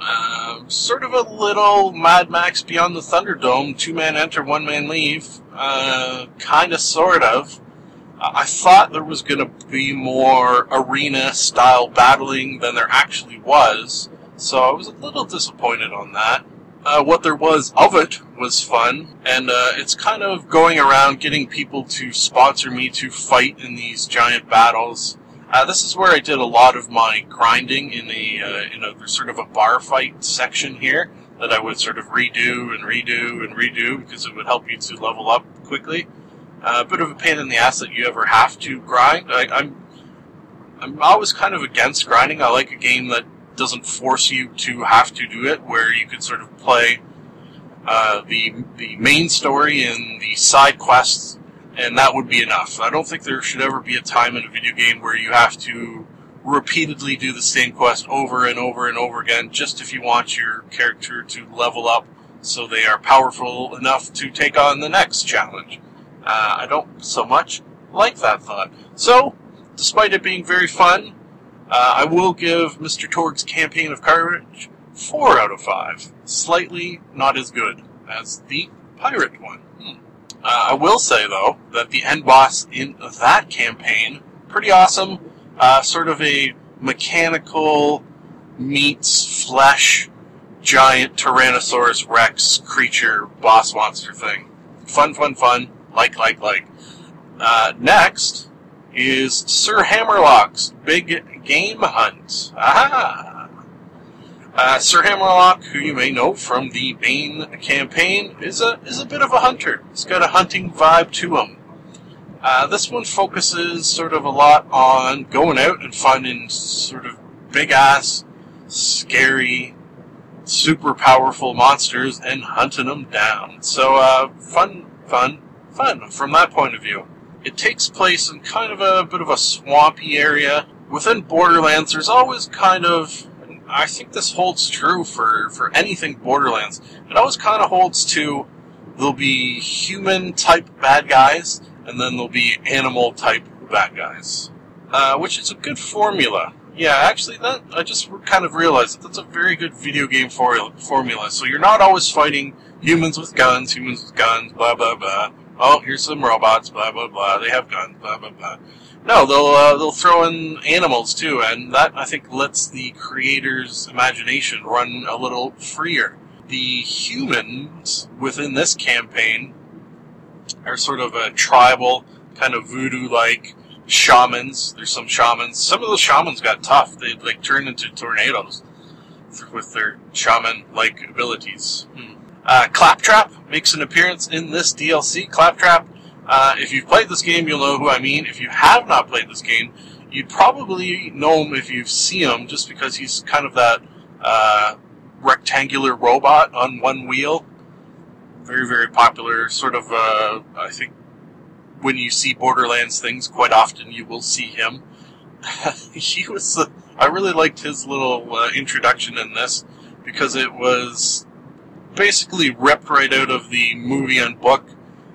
uh, 0.00 0.66
sort 0.66 1.04
of 1.04 1.14
a 1.14 1.20
little 1.20 1.92
Mad 1.92 2.28
Max 2.28 2.62
Beyond 2.62 2.96
the 2.96 3.00
Thunderdome, 3.00 3.78
two 3.78 3.94
man 3.94 4.16
enter, 4.16 4.42
one 4.42 4.66
man 4.66 4.88
leave, 4.88 5.28
uh, 5.54 6.26
kind 6.40 6.72
of, 6.72 6.80
sort 6.80 7.22
of. 7.22 7.60
I 8.20 8.44
thought 8.44 8.92
there 8.92 9.04
was 9.04 9.22
going 9.22 9.38
to 9.38 9.66
be 9.66 9.92
more 9.92 10.66
arena 10.72 11.32
style 11.34 11.86
battling 11.86 12.58
than 12.58 12.74
there 12.74 12.88
actually 12.90 13.38
was, 13.38 14.08
so 14.36 14.58
I 14.58 14.72
was 14.72 14.88
a 14.88 14.92
little 14.92 15.24
disappointed 15.24 15.92
on 15.92 16.12
that. 16.14 16.44
Uh, 16.84 17.02
what 17.02 17.22
there 17.22 17.34
was 17.34 17.72
of 17.76 17.94
it 17.94 18.20
was 18.38 18.62
fun, 18.62 19.08
and 19.24 19.48
uh, 19.48 19.72
it's 19.76 19.94
kind 19.94 20.22
of 20.22 20.50
going 20.50 20.78
around 20.78 21.18
getting 21.18 21.46
people 21.46 21.82
to 21.84 22.12
sponsor 22.12 22.70
me 22.70 22.90
to 22.90 23.10
fight 23.10 23.58
in 23.58 23.74
these 23.74 24.06
giant 24.06 24.50
battles. 24.50 25.16
Uh, 25.50 25.64
this 25.64 25.82
is 25.82 25.96
where 25.96 26.12
I 26.12 26.18
did 26.18 26.38
a 26.38 26.44
lot 26.44 26.76
of 26.76 26.90
my 26.90 27.24
grinding 27.26 27.90
in 27.92 28.10
a 28.10 28.42
uh, 28.42 28.74
in 28.74 28.84
a 28.84 29.08
sort 29.08 29.30
of 29.30 29.38
a 29.38 29.44
bar 29.44 29.80
fight 29.80 30.22
section 30.22 30.76
here 30.76 31.10
that 31.40 31.52
I 31.52 31.58
would 31.58 31.80
sort 31.80 31.96
of 31.96 32.06
redo 32.06 32.74
and 32.74 32.84
redo 32.84 33.42
and 33.42 33.56
redo 33.56 33.98
because 33.98 34.26
it 34.26 34.34
would 34.34 34.46
help 34.46 34.70
you 34.70 34.76
to 34.76 34.96
level 34.96 35.30
up 35.30 35.46
quickly. 35.64 36.06
Uh, 36.62 36.82
a 36.86 36.88
bit 36.88 37.00
of 37.00 37.10
a 37.10 37.14
pain 37.14 37.38
in 37.38 37.48
the 37.48 37.56
ass 37.56 37.78
that 37.78 37.92
you 37.92 38.06
ever 38.06 38.26
have 38.26 38.58
to 38.58 38.80
grind. 38.80 39.32
I, 39.32 39.46
I'm 39.46 39.82
I'm 40.80 41.00
always 41.00 41.32
kind 41.32 41.54
of 41.54 41.62
against 41.62 42.06
grinding. 42.06 42.42
I 42.42 42.48
like 42.48 42.72
a 42.72 42.76
game 42.76 43.08
that 43.08 43.24
doesn't 43.56 43.86
force 43.86 44.30
you 44.30 44.48
to 44.48 44.82
have 44.82 45.12
to 45.14 45.26
do 45.26 45.46
it, 45.46 45.62
where 45.62 45.92
you 45.92 46.06
could 46.06 46.22
sort 46.22 46.40
of 46.40 46.56
play 46.58 47.00
uh, 47.86 48.22
the 48.22 48.54
the 48.76 48.96
main 48.96 49.28
story 49.28 49.84
and 49.84 50.20
the 50.20 50.34
side 50.34 50.78
quests 50.78 51.38
and 51.76 51.98
that 51.98 52.14
would 52.14 52.28
be 52.28 52.42
enough. 52.42 52.80
I 52.80 52.90
don't 52.90 53.06
think 53.06 53.22
there 53.22 53.42
should 53.42 53.60
ever 53.60 53.80
be 53.80 53.96
a 53.96 54.00
time 54.00 54.36
in 54.36 54.44
a 54.44 54.48
video 54.48 54.74
game 54.74 55.00
where 55.00 55.16
you 55.16 55.32
have 55.32 55.56
to 55.58 56.06
repeatedly 56.44 57.16
do 57.16 57.32
the 57.32 57.42
same 57.42 57.72
quest 57.72 58.06
over 58.08 58.46
and 58.46 58.58
over 58.58 58.86
and 58.86 58.98
over 58.98 59.20
again 59.20 59.50
just 59.50 59.80
if 59.80 59.92
you 59.92 60.02
want 60.02 60.36
your 60.36 60.60
character 60.70 61.22
to 61.22 61.46
level 61.54 61.88
up 61.88 62.06
so 62.42 62.66
they 62.66 62.84
are 62.84 62.98
powerful 62.98 63.74
enough 63.76 64.12
to 64.12 64.30
take 64.30 64.58
on 64.58 64.80
the 64.80 64.88
next 64.88 65.22
challenge. 65.22 65.80
Uh, 66.22 66.56
I 66.60 66.66
don't 66.66 67.02
so 67.02 67.24
much 67.24 67.62
like 67.92 68.16
that 68.16 68.42
thought. 68.42 68.70
So, 68.94 69.34
despite 69.76 70.12
it 70.12 70.22
being 70.22 70.44
very 70.44 70.66
fun, 70.66 71.14
uh, 71.70 71.94
I 71.96 72.04
will 72.04 72.32
give 72.32 72.78
Mr. 72.78 73.10
Torgue's 73.10 73.42
Campaign 73.42 73.92
of 73.92 74.02
Carnage 74.02 74.68
4 74.94 75.38
out 75.38 75.50
of 75.50 75.60
5. 75.60 76.12
Slightly 76.24 77.00
not 77.14 77.38
as 77.38 77.50
good 77.50 77.82
as 78.08 78.40
the 78.48 78.70
pirate 78.96 79.40
one. 79.40 79.60
Uh, 80.42 80.68
I 80.70 80.74
will 80.74 80.98
say 80.98 81.26
though 81.26 81.56
that 81.72 81.90
the 81.90 82.04
end 82.04 82.26
boss 82.26 82.66
in 82.70 82.96
that 83.20 83.48
campaign 83.48 84.22
pretty 84.48 84.70
awesome. 84.70 85.18
Uh, 85.58 85.80
sort 85.80 86.08
of 86.08 86.20
a 86.20 86.54
mechanical 86.80 88.04
meets 88.58 89.44
flesh 89.44 90.10
giant 90.62 91.16
Tyrannosaurus 91.16 92.08
Rex 92.08 92.62
creature 92.64 93.26
boss 93.40 93.74
monster 93.74 94.12
thing. 94.12 94.50
Fun, 94.86 95.14
fun, 95.14 95.34
fun. 95.34 95.70
Like, 95.94 96.18
like, 96.18 96.40
like. 96.40 96.66
Uh, 97.40 97.72
next 97.78 98.48
is 98.94 99.44
Sir 99.46 99.82
Hammerlock's 99.82 100.72
Big 100.84 101.44
Game 101.44 101.80
Hunt. 101.80 102.52
Aha! 102.56 103.48
Uh, 104.54 104.78
Sir 104.78 105.02
Hammerlock, 105.02 105.64
who 105.64 105.80
you 105.80 105.94
may 105.94 106.12
know 106.12 106.34
from 106.34 106.70
the 106.70 106.94
main 106.94 107.46
campaign, 107.60 108.36
is 108.40 108.60
a 108.60 108.78
is 108.84 109.00
a 109.00 109.06
bit 109.06 109.20
of 109.20 109.32
a 109.32 109.40
hunter. 109.40 109.82
He's 109.90 110.04
got 110.04 110.22
a 110.22 110.28
hunting 110.28 110.72
vibe 110.72 111.10
to 111.12 111.36
him. 111.38 111.56
Uh, 112.40 112.66
this 112.66 112.90
one 112.90 113.04
focuses 113.04 113.86
sort 113.86 114.12
of 114.12 114.24
a 114.24 114.30
lot 114.30 114.66
on 114.70 115.24
going 115.24 115.58
out 115.58 115.82
and 115.82 115.94
finding 115.94 116.48
sort 116.48 117.06
of 117.06 117.18
big 117.50 117.70
ass, 117.70 118.24
scary, 118.68 119.74
super 120.44 120.94
powerful 120.94 121.54
monsters 121.54 122.20
and 122.20 122.44
hunting 122.44 122.86
them 122.86 123.04
down. 123.04 123.62
So 123.62 123.96
uh, 123.96 124.28
fun, 124.34 124.86
fun, 125.06 125.40
fun 125.70 126.10
from 126.10 126.32
that 126.32 126.50
point 126.50 126.74
of 126.74 126.82
view. 126.82 127.06
It 127.44 127.56
takes 127.56 127.88
place 127.88 128.30
in 128.30 128.40
kind 128.40 128.72
of 128.72 128.80
a 128.80 129.04
bit 129.04 129.20
of 129.20 129.28
a 129.28 129.36
swampy 129.36 130.16
area. 130.16 130.66
Within 130.90 131.22
Borderlands, 131.22 131.92
there's 131.92 132.08
always 132.08 132.46
kind 132.46 132.86
of 132.86 133.26
I 133.68 133.86
think 133.86 134.12
this 134.12 134.32
holds 134.32 134.68
true 134.68 135.04
for, 135.04 135.48
for 135.50 135.74
anything 135.74 136.14
Borderlands. 136.14 136.80
It 137.10 137.16
always 137.16 137.36
kind 137.36 137.62
of 137.62 137.70
holds 137.70 138.04
to 138.12 138.46
there'll 138.96 139.12
be 139.12 139.58
human 139.58 140.32
type 140.34 140.68
bad 140.80 141.08
guys, 141.08 141.60
and 141.86 142.00
then 142.00 142.12
there'll 142.12 142.28
be 142.28 142.56
animal 142.66 143.12
type 143.12 143.42
bad 143.70 143.96
guys, 143.96 144.50
uh, 144.90 145.18
which 145.18 145.38
is 145.38 145.50
a 145.50 145.54
good 145.54 145.78
formula. 145.78 146.52
Yeah, 146.76 146.96
actually, 146.96 147.38
that 147.38 147.62
I 147.72 147.82
just 147.82 148.10
kind 148.24 148.44
of 148.44 148.54
realized 148.54 148.98
that 148.98 149.06
that's 149.06 149.18
a 149.18 149.22
very 149.22 149.56
good 149.56 149.74
video 149.74 150.06
game 150.06 150.28
for, 150.28 150.70
formula. 150.72 151.30
So 151.30 151.44
you're 151.44 151.60
not 151.60 151.80
always 151.80 152.10
fighting 152.10 152.56
humans 152.80 153.18
with 153.18 153.34
guns, 153.34 153.74
humans 153.74 154.04
with 154.04 154.14
guns, 154.14 154.52
blah 154.52 154.74
blah 154.74 154.96
blah. 154.96 155.30
Oh, 155.58 155.80
here's 155.80 156.04
some 156.04 156.24
robots, 156.24 156.70
blah 156.70 156.90
blah 156.92 157.08
blah. 157.08 157.38
They 157.38 157.50
have 157.50 157.70
guns, 157.70 157.96
blah 158.00 158.18
blah 158.18 158.30
blah. 158.30 158.58
No, 159.04 159.26
they'll 159.26 159.46
uh, 159.46 159.76
they'll 159.76 159.92
throw 159.92 160.24
in 160.24 160.58
animals 160.66 161.14
too, 161.14 161.42
and 161.42 161.72
that 161.74 161.92
I 161.94 162.04
think 162.04 162.32
lets 162.32 162.66
the 162.68 162.90
creator's 162.92 163.86
imagination 163.88 164.64
run 164.64 165.06
a 165.08 165.16
little 165.16 165.52
freer. 165.52 166.16
The 166.48 166.80
humans 166.80 168.08
within 168.18 168.54
this 168.54 168.74
campaign 168.74 169.54
are 170.64 170.76
sort 170.76 171.00
of 171.00 171.14
a 171.14 171.30
tribal, 171.30 172.04
kind 172.34 172.54
of 172.54 172.68
voodoo-like 172.68 173.54
shamans. 173.86 174.74
There's 174.74 174.90
some 174.90 175.08
shamans. 175.08 175.58
Some 175.58 175.82
of 175.82 175.88
those 175.88 176.00
shamans 176.00 176.40
got 176.40 176.62
tough. 176.62 176.98
They 176.98 177.14
like 177.14 177.42
turned 177.42 177.68
into 177.68 177.90
tornadoes 177.90 178.62
with 179.52 179.72
their 179.72 179.98
shaman-like 180.12 181.08
abilities. 181.08 181.86
Hmm. 181.94 182.14
Uh, 182.44 182.68
Claptrap 182.72 183.32
makes 183.48 183.74
an 183.74 183.82
appearance 183.82 184.28
in 184.28 184.50
this 184.50 184.72
DLC. 184.74 185.30
Claptrap 185.30 185.88
uh, 186.26 186.54
if 186.58 186.72
you've 186.72 186.86
played 186.86 187.08
this 187.08 187.22
game, 187.22 187.48
you'll 187.48 187.58
know 187.58 187.78
who 187.78 187.88
I 187.88 187.98
mean. 187.98 188.26
If 188.26 188.40
you 188.40 188.48
have 188.48 188.88
not 188.88 189.08
played 189.08 189.28
this 189.28 189.42
game, 189.42 189.72
you'd 190.10 190.28
probably 190.28 191.10
know 191.10 191.44
him 191.44 191.54
if 191.54 191.70
you've 191.70 191.90
seen 191.90 192.28
him, 192.28 192.46
just 192.46 192.68
because 192.68 192.96
he's 192.96 193.22
kind 193.26 193.44
of 193.44 193.54
that 193.54 193.82
uh, 194.22 194.76
rectangular 195.20 195.94
robot 195.94 196.54
on 196.54 196.80
one 196.80 197.06
wheel. 197.06 197.44
Very, 198.42 198.66
very 198.66 198.88
popular. 198.88 199.48
Sort 199.50 199.74
of, 199.74 199.90
uh, 199.90 200.40
I 200.56 200.70
think, 200.70 200.94
when 201.80 201.96
you 201.98 202.10
see 202.10 202.32
Borderlands 202.32 203.00
things, 203.00 203.28
quite 203.28 203.52
often 203.52 203.92
you 203.92 204.06
will 204.06 204.22
see 204.22 204.46
him. 204.46 204.82
he 205.92 206.26
was. 206.26 206.56
Uh, 206.56 206.66
I 206.96 207.06
really 207.06 207.32
liked 207.32 207.60
his 207.60 207.86
little 207.86 208.34
uh, 208.34 208.50
introduction 208.54 209.18
in 209.18 209.34
this 209.34 209.64
because 210.04 210.36
it 210.36 210.54
was 210.54 211.23
basically 211.94 212.50
ripped 212.50 212.88
right 212.90 213.12
out 213.12 213.30
of 213.30 213.50
the 213.50 213.74
movie 213.74 214.18
and 214.18 214.40
book 214.40 214.64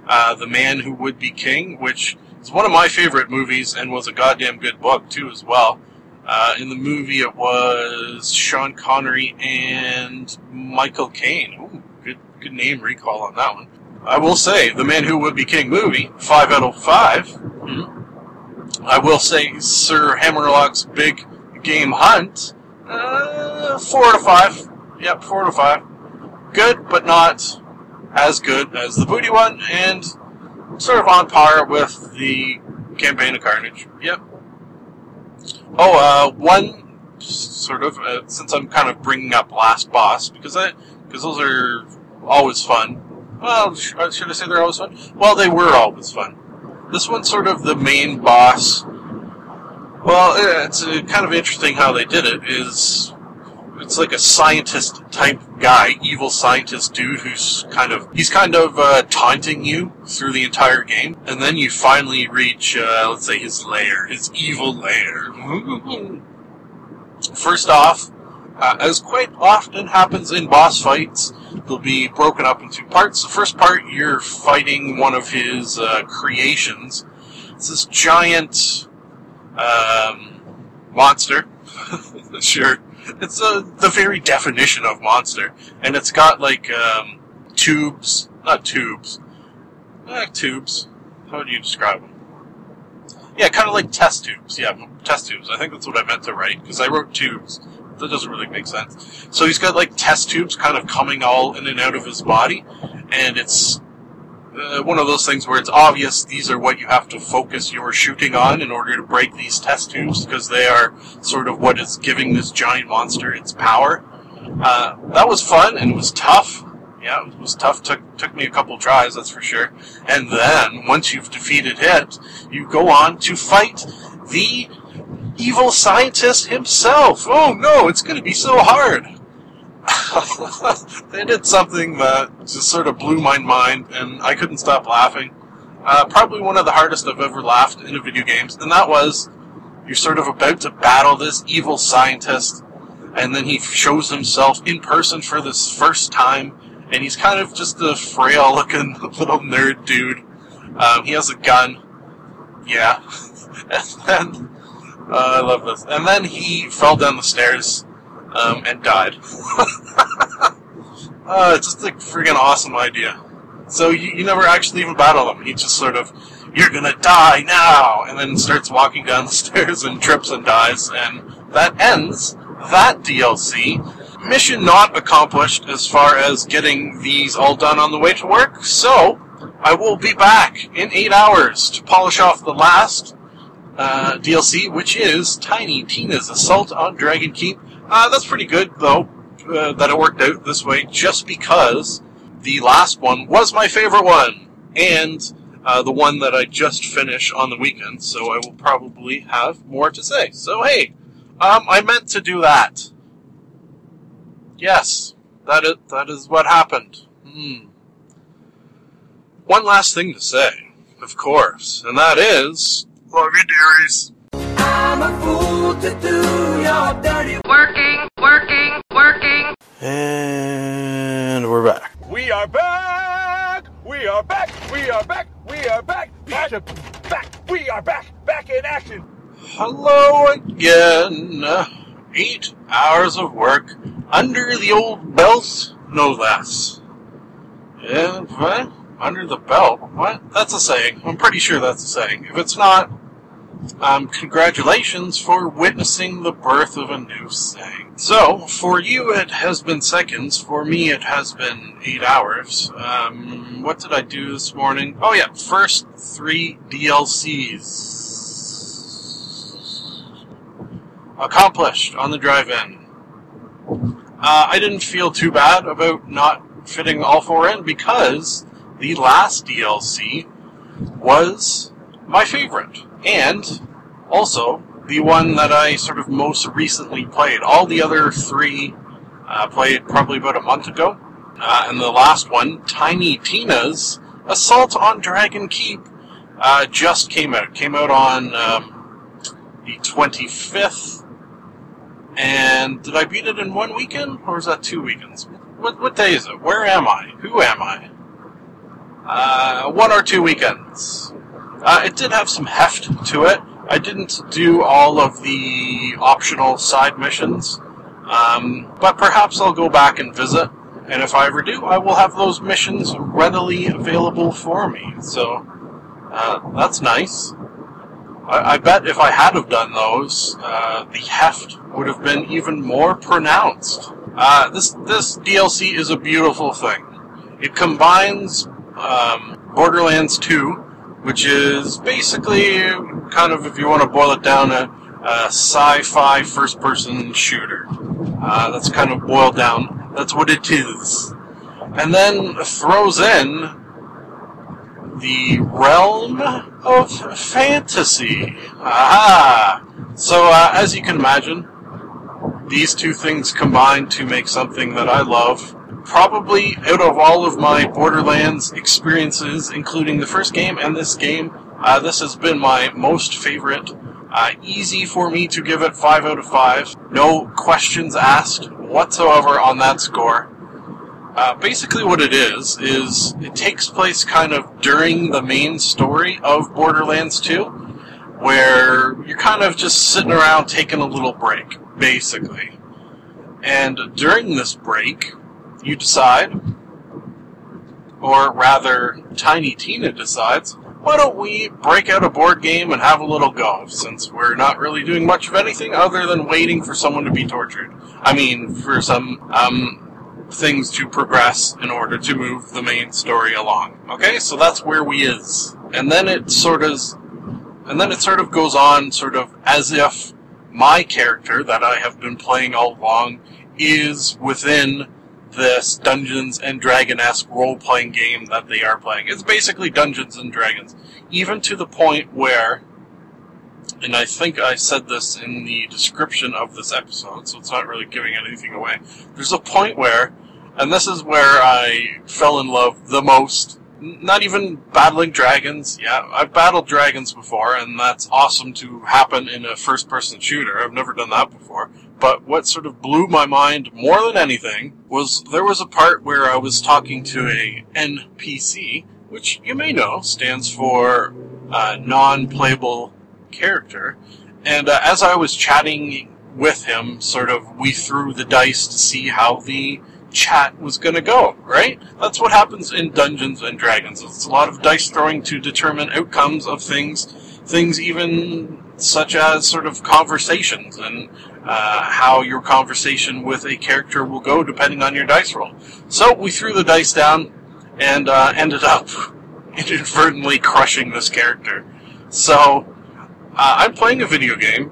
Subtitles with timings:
[0.08, 3.92] uh, The Man Who Would Be King, which is one of my favorite movies and
[3.92, 5.80] was a goddamn good book, too, as well.
[6.26, 11.54] Uh, in the movie, it was Sean Connery and Michael Caine.
[11.60, 13.68] Ooh, good, good name recall on that one.
[14.04, 17.28] I will say, The Man Who Would Be King movie, 5 out of 5.
[17.28, 18.86] Mm-hmm.
[18.86, 21.26] I will say, Sir Hammerlock's Big
[21.64, 22.54] Game Hunt,
[22.88, 24.70] uh, 4 out of 5.
[25.02, 25.89] Yep, 4 out of 5.
[26.54, 27.62] Good, but not
[28.14, 30.04] as good as the Booty one, and
[30.78, 32.60] sort of on par with the
[32.98, 33.88] Campaign of Carnage.
[34.02, 34.22] Yep.
[35.78, 40.56] Oh, uh, one sort of uh, since I'm kind of bringing up Last Boss because
[40.56, 40.72] I
[41.08, 41.86] because those are
[42.26, 43.02] always fun.
[43.42, 44.98] Well, uh, should I say they're always fun?
[45.16, 46.38] Well, they were always fun.
[46.92, 48.84] This one's sort of the main boss.
[50.04, 52.48] Well, it's uh, kind of interesting how they did it.
[52.48, 53.14] Is
[53.82, 58.78] it's like a scientist type guy, evil scientist dude who's kind of he's kind of
[58.78, 63.40] uh, taunting you through the entire game, and then you finally reach, uh, let's say,
[63.40, 65.32] his lair, his evil lair.
[67.34, 68.12] First off,
[68.60, 71.32] Uh, as quite often happens in boss fights,
[71.66, 73.24] they'll be broken up into parts.
[73.24, 77.06] The first part, you're fighting one of his uh, creations.
[77.56, 78.90] It's this giant
[79.58, 80.42] um,
[80.94, 81.48] monster.
[82.42, 82.80] sure.
[83.22, 85.54] It's uh, the very definition of monster.
[85.82, 87.20] And it's got like um,
[87.56, 89.20] tubes, not tubes,
[90.08, 90.88] eh, tubes.
[91.30, 92.14] How do you describe them?
[93.38, 94.60] Yeah, kind of like test tubes.
[94.60, 95.50] Yeah, test tubes.
[95.50, 97.62] I think that's what I meant to write because I wrote tubes.
[98.00, 99.28] That doesn't really make sense.
[99.32, 102.22] So he's got like test tubes kind of coming all in and out of his
[102.22, 102.66] body,
[103.12, 103.82] and it's
[104.60, 107.72] uh, one of those things where it's obvious these are what you have to focus
[107.72, 111.60] your shooting on in order to break these test tubes because they are sort of
[111.60, 114.04] what is giving this giant monster its power.
[114.62, 116.64] Uh, that was fun and it was tough.
[117.02, 117.82] Yeah, it was tough.
[117.82, 119.72] Took took me a couple tries, that's for sure.
[120.08, 122.20] And then once you've defeated it,
[122.52, 123.86] you go on to fight
[124.30, 124.68] the
[125.38, 127.26] evil scientist himself.
[127.28, 129.19] Oh no, it's going to be so hard.
[131.12, 135.34] they did something that just sort of blew my mind, and I couldn't stop laughing.
[135.84, 138.90] Uh, probably one of the hardest I've ever laughed in a video games, and that
[138.90, 139.30] was
[139.86, 142.64] you're sort of about to battle this evil scientist,
[143.16, 146.54] and then he shows himself in person for this first time,
[146.92, 150.24] and he's kind of just a frail looking little nerd dude.
[150.78, 151.82] Um, he has a gun.
[152.68, 153.02] Yeah.
[153.72, 154.50] and then,
[155.10, 155.86] uh, I love this.
[155.88, 157.86] And then he fell down the stairs
[158.36, 159.16] um, and died.
[161.26, 163.20] uh, it's just a freaking awesome idea.
[163.68, 165.44] So you, you never actually even battle him.
[165.44, 166.12] He just sort of,
[166.56, 170.90] you're gonna die now, and then starts walking down the stairs and trips and dies,
[170.94, 171.22] and
[171.52, 172.36] that ends
[172.72, 173.80] that DLC.
[174.28, 178.66] Mission not accomplished as far as getting these all done on the way to work,
[178.66, 179.20] so
[179.62, 183.16] I will be back in eight hours to polish off the last
[183.78, 187.60] uh, DLC, which is Tiny Tina's Assault on Dragon Keep.
[187.90, 189.10] Uh, that's pretty good, though,
[189.52, 192.04] uh, that it worked out this way, just because
[192.42, 195.34] the last one was my favorite one, and
[195.66, 199.66] uh, the one that I just finished on the weekend, so I will probably have
[199.66, 200.30] more to say.
[200.32, 200.94] So, hey,
[201.42, 202.92] um, I meant to do that.
[204.58, 205.16] Yes,
[205.48, 207.08] that is, that is what happened.
[207.26, 207.70] Hmm.
[209.46, 214.12] One last thing to say, of course, and that is, love you, dearies.
[217.60, 219.56] I'm a fool to do your dirty Working, working, working.
[219.82, 221.92] And we're back.
[222.10, 223.66] We are back!
[223.86, 224.50] We are back!
[224.72, 225.28] We are back!
[225.50, 226.26] We are back!
[226.26, 226.52] Back!
[227.10, 227.50] Back!
[227.50, 228.26] We are back!
[228.26, 229.04] Back in action!
[229.38, 231.44] Hello again.
[232.16, 233.76] Eight hours of work
[234.10, 236.82] under the old belt, no less.
[237.82, 238.72] Yeah, what?
[239.02, 239.82] Under the belt?
[239.82, 240.32] What?
[240.32, 241.02] That's a saying.
[241.04, 242.26] I'm pretty sure that's a saying.
[242.26, 242.90] If it's not,
[243.82, 247.98] um, congratulations for witnessing the birth of a new saying.
[247.98, 252.72] So, for you it has been seconds, for me it has been eight hours.
[252.76, 254.98] Um, what did I do this morning?
[255.02, 257.98] Oh yeah, first three DLCs.
[261.18, 262.86] Accomplished on the drive-in.
[264.22, 268.46] Uh, I didn't feel too bad about not fitting all four in because
[268.80, 270.28] the last DLC
[270.98, 271.74] was
[272.08, 272.84] my favorite.
[273.06, 273.68] And
[274.10, 277.42] also the one that I sort of most recently played.
[277.42, 278.74] All the other three
[279.28, 280.98] uh, played probably about a month ago.
[281.40, 285.82] Uh, and the last one, Tiny Tina's Assault on Dragon Keep,
[286.40, 287.54] uh, just came out.
[287.54, 289.12] Came out on um,
[289.66, 291.06] the 25th.
[292.18, 295.26] And did I beat it in one weekend, or is that two weekends?
[295.58, 296.42] What, what day is it?
[296.42, 297.14] Where am I?
[297.20, 297.90] Who am I?
[299.06, 301.14] Uh, one or two weekends.
[301.62, 303.40] Uh, it did have some heft to it.
[303.68, 307.60] I didn't do all of the optional side missions,
[308.06, 310.50] um, but perhaps I'll go back and visit.
[310.88, 314.96] And if I ever do, I will have those missions readily available for me.
[315.02, 315.46] So
[316.12, 317.34] uh, that's nice.
[318.28, 322.26] I, I bet if I had have done those, uh, the heft would have been
[322.32, 323.92] even more pronounced.
[324.16, 326.86] Uh, this this DLC is a beautiful thing.
[327.40, 330.69] It combines um, Borderlands 2,
[331.02, 332.60] which is basically
[333.10, 334.70] kind of, if you want to boil it down, a,
[335.04, 337.66] a sci-fi first-person shooter.
[338.22, 339.94] Uh, that's kind of boiled down.
[339.96, 341.14] That's what it is.
[341.74, 343.56] And then throws in
[345.00, 348.36] the realm of fantasy.
[348.58, 349.66] Aha!
[349.96, 351.48] So, uh, as you can imagine,
[352.48, 355.56] these two things combine to make something that I love.
[355.90, 361.32] Probably out of all of my Borderlands experiences, including the first game and this game,
[361.64, 363.72] uh, this has been my most favorite
[364.12, 366.76] Uh, easy for me to give it 5 out of 5.
[366.92, 370.30] No questions asked whatsoever on that score.
[371.16, 376.20] Uh, basically, what it is, is it takes place kind of during the main story
[376.24, 377.44] of Borderlands 2,
[378.20, 382.58] where you're kind of just sitting around taking a little break, basically.
[383.44, 385.14] And during this break,
[385.64, 386.40] you decide,
[388.02, 393.02] or rather, Tiny Tina decides, why don't we break out a board game and have
[393.02, 396.74] a little golf, since we're not really doing much of anything other than waiting for
[396.74, 397.74] someone to be tortured.
[398.02, 399.86] I mean, for some, um,
[400.32, 403.78] things to progress in order to move the main story along.
[403.90, 405.56] Okay, so that's where we is.
[405.74, 406.80] And then it sort of,
[407.66, 410.14] and then it sort of goes on sort of as if
[410.52, 413.22] my character that I have been playing all along
[413.58, 414.88] is within
[415.32, 419.08] this Dungeons and Dragon-esque role-playing game that they are playing.
[419.08, 420.76] It's basically Dungeons and Dragons,
[421.12, 422.64] even to the point where,
[423.82, 427.68] and I think I said this in the description of this episode, so it's not
[427.68, 428.80] really giving anything away.
[429.16, 430.14] There's a point where,
[430.58, 433.60] and this is where I fell in love the most.
[433.82, 435.80] Not even battling dragons.
[435.82, 440.60] Yeah, I've battled dragons before, and that's awesome to happen in a first-person shooter.
[440.60, 441.70] I've never done that before.
[442.00, 446.04] But what sort of blew my mind more than anything was there was a part
[446.04, 451.14] where I was talking to a NPC, which you may know stands for
[451.52, 452.94] uh, non-playable
[453.32, 453.98] character.
[454.46, 458.78] And uh, as I was chatting with him, sort of, we threw the dice to
[458.78, 459.82] see how the
[460.12, 461.82] chat was going to go, right?
[462.00, 464.02] That's what happens in Dungeons and Dragons.
[464.02, 467.06] It's a lot of dice throwing to determine outcomes of things,
[467.46, 471.10] things even such as sort of conversations and
[471.44, 475.54] uh, how your conversation with a character will go depending on your dice roll.
[475.88, 477.34] So we threw the dice down
[477.80, 478.90] and uh, ended up
[479.58, 481.66] inadvertently crushing this character.
[482.10, 482.66] So
[483.36, 484.72] uh, I'm playing a video game,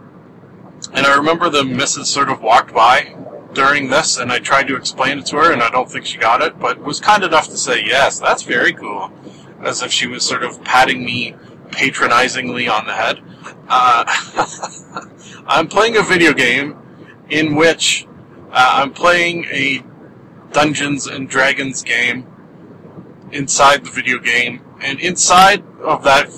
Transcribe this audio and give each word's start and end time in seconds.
and 0.94 1.06
I 1.06 1.16
remember 1.16 1.50
the 1.50 1.64
missus 1.64 2.10
sort 2.10 2.30
of 2.30 2.42
walked 2.42 2.74
by 2.74 3.16
during 3.54 3.90
this, 3.90 4.18
and 4.18 4.32
I 4.32 4.40
tried 4.40 4.68
to 4.68 4.76
explain 4.76 5.20
it 5.20 5.26
to 5.28 5.38
her, 5.38 5.52
and 5.52 5.64
I 5.64 5.70
don't 5.70 5.90
think 5.90 6.06
she 6.06 6.18
got 6.18 6.42
it, 6.42 6.60
but 6.60 6.80
was 6.80 7.00
kind 7.00 7.24
enough 7.24 7.48
to 7.48 7.58
say, 7.58 7.84
yes, 7.84 8.20
that's 8.20 8.44
very 8.44 8.74
cool, 8.74 9.12
as 9.62 9.82
if 9.82 9.92
she 9.92 10.08
was 10.08 10.24
sort 10.24 10.44
of 10.44 10.64
patting 10.64 11.04
me 11.04 11.36
patronizingly 11.72 12.68
on 12.68 12.86
the 12.86 12.94
head. 12.94 13.22
Uh, 13.68 14.06
I'm 15.48 15.68
playing 15.70 15.96
a 15.96 16.04
video 16.04 16.34
game 16.34 16.78
in 17.30 17.56
which 17.56 18.06
uh, 18.52 18.82
I'm 18.82 18.94
playing 18.94 19.46
a 19.46 19.82
Dungeons 20.52 21.08
and 21.08 21.30
Dragons 21.30 21.84
game 21.84 22.26
inside 23.32 23.86
the 23.86 23.92
video 23.92 24.20
game, 24.20 24.62
and 24.82 25.00
inside 25.00 25.64
of 25.82 26.04
that 26.04 26.30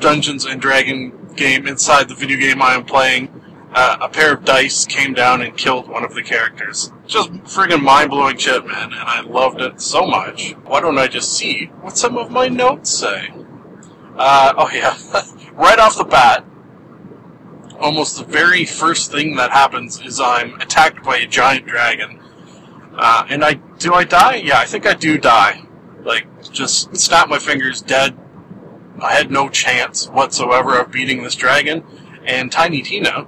Dungeons 0.00 0.44
and 0.44 0.60
Dragon 0.60 1.32
game, 1.36 1.66
inside 1.66 2.08
the 2.08 2.14
video 2.14 2.38
game 2.38 2.60
I 2.60 2.74
am 2.74 2.84
playing, 2.84 3.28
uh, 3.74 3.98
a 4.00 4.08
pair 4.08 4.34
of 4.34 4.44
dice 4.44 4.84
came 4.84 5.14
down 5.14 5.40
and 5.42 5.56
killed 5.56 5.88
one 5.88 6.04
of 6.04 6.14
the 6.14 6.22
characters. 6.22 6.92
Just 7.06 7.32
friggin' 7.44 7.82
mind 7.82 8.10
blowing 8.10 8.36
shit, 8.36 8.66
man, 8.66 8.92
and 8.92 8.94
I 8.94 9.20
loved 9.22 9.60
it 9.60 9.80
so 9.80 10.06
much. 10.06 10.52
Why 10.64 10.80
don't 10.80 10.98
I 10.98 11.06
just 11.06 11.32
see 11.32 11.66
what 11.80 11.96
some 11.96 12.18
of 12.18 12.30
my 12.30 12.48
notes 12.48 12.90
say? 12.90 13.32
Uh, 14.16 14.52
oh 14.58 14.70
yeah, 14.70 14.96
right 15.54 15.78
off 15.78 15.96
the 15.96 16.04
bat, 16.04 16.44
almost 17.80 18.18
the 18.18 18.24
very 18.24 18.64
first 18.64 19.10
thing 19.10 19.36
that 19.36 19.50
happens 19.50 20.00
is 20.00 20.20
I'm 20.20 20.60
attacked 20.60 21.02
by 21.02 21.16
a 21.18 21.26
giant 21.26 21.66
dragon. 21.66 22.20
Uh, 22.94 23.26
and 23.28 23.44
I 23.44 23.54
do 23.54 23.94
I 23.94 24.04
die? 24.04 24.36
Yeah, 24.36 24.58
I 24.58 24.66
think 24.66 24.86
I 24.86 24.94
do 24.94 25.18
die. 25.18 25.64
Like 26.02 26.26
just 26.52 26.94
snap 26.96 27.28
my 27.28 27.38
fingers, 27.38 27.80
dead. 27.80 28.16
I 29.00 29.14
had 29.14 29.30
no 29.30 29.48
chance 29.48 30.06
whatsoever 30.08 30.78
of 30.78 30.92
beating 30.92 31.22
this 31.22 31.34
dragon. 31.34 31.84
And 32.24 32.52
Tiny 32.52 32.82
Tina 32.82 33.26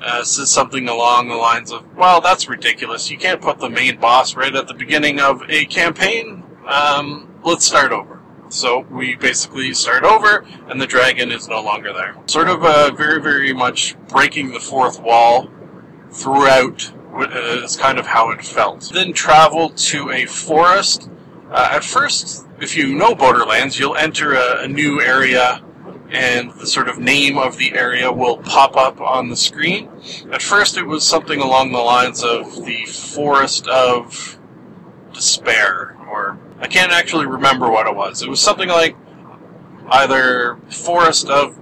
uh, 0.00 0.22
says 0.22 0.50
something 0.50 0.88
along 0.88 1.28
the 1.28 1.34
lines 1.34 1.72
of, 1.72 1.84
"Well, 1.96 2.20
that's 2.20 2.48
ridiculous. 2.48 3.10
You 3.10 3.18
can't 3.18 3.40
put 3.40 3.58
the 3.58 3.70
main 3.70 3.98
boss 3.98 4.36
right 4.36 4.54
at 4.54 4.68
the 4.68 4.74
beginning 4.74 5.20
of 5.20 5.42
a 5.48 5.64
campaign. 5.64 6.44
Um, 6.66 7.34
let's 7.42 7.64
start 7.64 7.92
over." 7.92 8.11
So 8.52 8.80
we 8.90 9.16
basically 9.16 9.72
start 9.72 10.04
over, 10.04 10.44
and 10.68 10.78
the 10.78 10.86
dragon 10.86 11.32
is 11.32 11.48
no 11.48 11.62
longer 11.62 11.90
there. 11.94 12.14
Sort 12.26 12.48
of 12.48 12.62
uh, 12.62 12.92
very, 12.92 13.20
very 13.20 13.54
much 13.54 13.96
breaking 14.08 14.52
the 14.52 14.60
fourth 14.60 15.00
wall 15.00 15.48
throughout 16.10 16.92
is 17.62 17.76
kind 17.78 17.98
of 17.98 18.06
how 18.06 18.30
it 18.30 18.44
felt. 18.44 18.90
Then 18.92 19.14
travel 19.14 19.70
to 19.70 20.10
a 20.10 20.26
forest. 20.26 21.08
Uh, 21.50 21.70
at 21.72 21.82
first, 21.82 22.46
if 22.60 22.76
you 22.76 22.94
know 22.94 23.14
Borderlands, 23.14 23.78
you'll 23.78 23.96
enter 23.96 24.34
a, 24.34 24.64
a 24.64 24.68
new 24.68 25.00
area 25.00 25.64
and 26.10 26.52
the 26.52 26.66
sort 26.66 26.88
of 26.88 26.98
name 26.98 27.38
of 27.38 27.56
the 27.56 27.72
area 27.72 28.12
will 28.12 28.36
pop 28.36 28.76
up 28.76 29.00
on 29.00 29.30
the 29.30 29.36
screen. 29.36 29.88
At 30.30 30.42
first, 30.42 30.76
it 30.76 30.86
was 30.86 31.06
something 31.06 31.40
along 31.40 31.72
the 31.72 31.78
lines 31.78 32.22
of 32.22 32.66
the 32.66 32.84
Forest 32.84 33.66
of 33.68 34.38
Despair, 35.14 35.96
or 36.10 36.38
I 36.62 36.68
can't 36.68 36.92
actually 36.92 37.26
remember 37.26 37.68
what 37.68 37.88
it 37.88 37.94
was. 37.94 38.22
It 38.22 38.28
was 38.30 38.40
something 38.40 38.68
like 38.68 38.96
either 39.90 40.56
Forest 40.70 41.28
of 41.28 41.58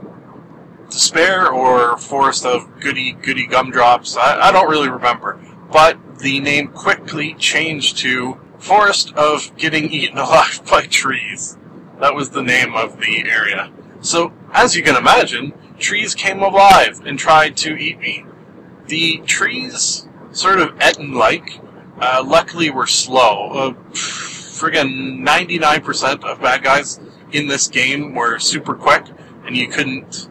Despair 0.90 1.50
or 1.50 1.96
Forest 1.96 2.44
of 2.44 2.80
Goody 2.80 3.12
Goody 3.12 3.46
Gumdrops. 3.46 4.16
I, 4.18 4.48
I 4.48 4.52
don't 4.52 4.68
really 4.68 4.90
remember. 4.90 5.40
But 5.72 6.18
the 6.18 6.38
name 6.40 6.68
quickly 6.68 7.34
changed 7.34 7.96
to 7.98 8.38
Forest 8.58 9.14
of 9.14 9.56
Getting 9.56 9.90
Eaten 9.90 10.18
Alive 10.18 10.60
by 10.70 10.82
Trees. 10.82 11.56
That 11.98 12.14
was 12.14 12.30
the 12.30 12.42
name 12.42 12.74
of 12.74 13.00
the 13.00 13.24
area. 13.26 13.72
So, 14.02 14.34
as 14.52 14.76
you 14.76 14.82
can 14.82 14.96
imagine, 14.96 15.54
trees 15.78 16.14
came 16.14 16.42
alive 16.42 17.00
and 17.06 17.18
tried 17.18 17.56
to 17.58 17.74
eat 17.74 18.00
me. 18.00 18.26
The 18.86 19.18
trees, 19.24 20.08
sort 20.32 20.60
of 20.60 20.74
Etten 20.78 21.14
like, 21.14 21.60
uh, 21.98 22.22
luckily 22.26 22.70
were 22.70 22.86
slow. 22.86 23.50
Uh, 23.50 23.74
friggin' 24.60 25.20
99% 25.20 26.22
of 26.24 26.40
bad 26.42 26.62
guys 26.62 27.00
in 27.32 27.48
this 27.48 27.66
game 27.68 28.14
were 28.14 28.38
super 28.38 28.74
quick, 28.74 29.06
and 29.46 29.56
you 29.56 29.68
couldn't 29.68 30.28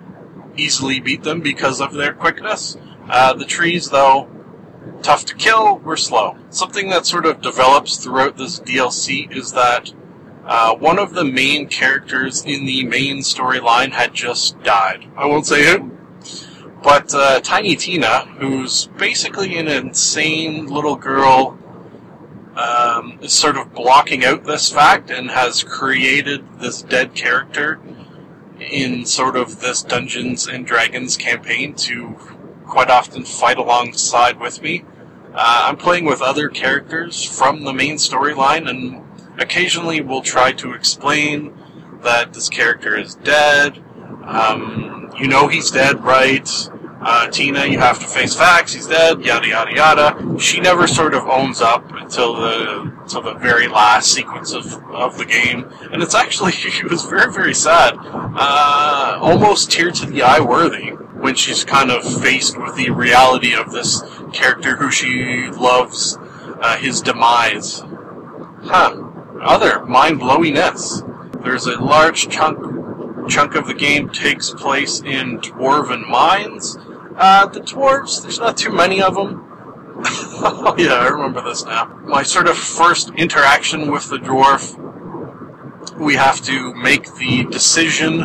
easily 0.55 0.99
beat 0.99 1.23
them 1.23 1.41
because 1.41 1.81
of 1.81 1.93
their 1.93 2.13
quickness. 2.13 2.77
Uh, 3.09 3.33
the 3.33 3.45
trees, 3.45 3.89
though, 3.89 4.29
tough 5.01 5.25
to 5.25 5.35
kill, 5.35 5.79
were 5.79 5.97
slow. 5.97 6.37
Something 6.51 6.89
that 6.89 7.07
sort 7.07 7.25
of 7.25 7.41
develops 7.41 7.97
throughout 7.97 8.37
this 8.37 8.59
DLC 8.59 9.35
is 9.35 9.53
that 9.53 9.91
uh, 10.45 10.75
one 10.75 10.99
of 10.99 11.13
the 11.13 11.25
main 11.25 11.67
characters 11.67 12.43
in 12.43 12.65
the 12.65 12.83
main 12.85 13.19
storyline 13.19 13.91
had 13.91 14.13
just 14.13 14.61
died. 14.63 15.05
I 15.15 15.25
won't 15.25 15.45
say 15.47 15.63
who, 15.65 15.97
but 16.83 17.13
uh, 17.13 17.39
Tiny 17.41 17.75
Tina, 17.75 18.25
who's 18.39 18.87
basically 18.97 19.57
an 19.57 19.67
insane 19.67 20.67
little 20.67 20.95
girl, 20.95 21.58
um, 22.59 23.19
is 23.21 23.31
sort 23.33 23.55
of 23.55 23.73
blocking 23.73 24.25
out 24.25 24.43
this 24.43 24.71
fact 24.71 25.09
and 25.09 25.31
has 25.31 25.63
created 25.63 26.43
this 26.59 26.81
dead 26.81 27.15
character 27.15 27.79
in 28.59 29.05
sort 29.05 29.37
of 29.37 29.61
this 29.61 29.81
Dungeons 29.81 30.47
and 30.47 30.67
Dragons 30.67 31.15
campaign 31.15 31.73
to 31.75 32.17
quite 32.65 32.89
often 32.89 33.23
fight 33.23 33.57
alongside 33.57 34.39
with 34.39 34.61
me. 34.61 34.83
Uh, 35.33 35.67
I'm 35.67 35.77
playing 35.77 36.05
with 36.05 36.21
other 36.21 36.49
characters 36.49 37.23
from 37.23 37.63
the 37.63 37.73
main 37.73 37.95
storyline, 37.95 38.69
and 38.69 39.03
occasionally 39.39 40.01
we'll 40.01 40.21
try 40.21 40.51
to 40.53 40.73
explain 40.73 41.57
that 42.01 42.33
this 42.33 42.49
character 42.49 42.97
is 42.97 43.15
dead. 43.15 43.81
Um, 44.25 45.13
you 45.17 45.27
know 45.27 45.47
he's 45.47 45.71
dead, 45.71 46.03
right? 46.03 46.49
Uh, 47.01 47.27
Tina, 47.27 47.65
you 47.65 47.79
have 47.79 47.99
to 47.99 48.05
face 48.05 48.35
facts. 48.35 48.73
He's 48.73 48.87
dead. 48.87 49.21
Yada 49.21 49.47
yada 49.47 49.73
yada. 49.73 50.39
She 50.39 50.59
never 50.59 50.85
sort 50.85 51.13
of 51.13 51.23
owns 51.23 51.61
up 51.61 51.89
until 51.93 52.35
the 52.35 52.81
until 53.01 53.21
the 53.21 53.35
very 53.35 53.67
last 53.67 54.11
sequence 54.11 54.53
of, 54.53 54.65
of 54.91 55.17
the 55.17 55.25
game, 55.25 55.71
and 55.91 56.03
it's 56.03 56.13
actually 56.13 56.51
it 56.55 56.89
was 56.89 57.05
very 57.05 57.31
very 57.31 57.53
sad, 57.53 57.95
uh, 58.03 59.17
almost 59.21 59.71
tear 59.71 59.91
to 59.91 60.05
the 60.05 60.23
eye 60.23 60.41
worthy 60.41 60.89
when 61.19 61.35
she's 61.35 61.63
kind 61.63 61.89
of 61.89 62.03
faced 62.21 62.57
with 62.57 62.75
the 62.75 62.89
reality 62.89 63.53
of 63.53 63.71
this 63.71 64.01
character 64.33 64.75
who 64.75 64.91
she 64.91 65.47
loves, 65.51 66.17
uh, 66.61 66.77
his 66.77 67.01
demise. 67.01 67.81
Huh. 68.63 69.05
Other 69.41 69.85
mind 69.85 70.19
blowingness. 70.19 71.05
There's 71.43 71.65
a 71.65 71.81
large 71.81 72.27
chunk 72.27 72.59
chunk 73.29 73.55
of 73.55 73.67
the 73.67 73.73
game 73.73 74.09
takes 74.09 74.49
place 74.49 75.01
in 75.01 75.39
dwarven 75.39 76.07
mines. 76.09 76.77
Uh, 77.19 77.45
the 77.47 77.59
dwarves, 77.59 78.21
there's 78.21 78.39
not 78.39 78.55
too 78.55 78.71
many 78.71 79.01
of 79.01 79.13
them. 79.13 79.45
oh 80.05 80.73
yeah, 80.79 80.93
I 80.93 81.09
remember 81.09 81.41
this 81.41 81.65
now. 81.65 81.85
My 82.05 82.23
sort 82.23 82.47
of 82.47 82.57
first 82.57 83.11
interaction 83.17 83.91
with 83.91 84.09
the 84.09 84.17
dwarf, 84.17 84.77
we 85.99 86.15
have 86.15 86.39
to 86.43 86.73
make 86.75 87.13
the 87.15 87.43
decision 87.51 88.21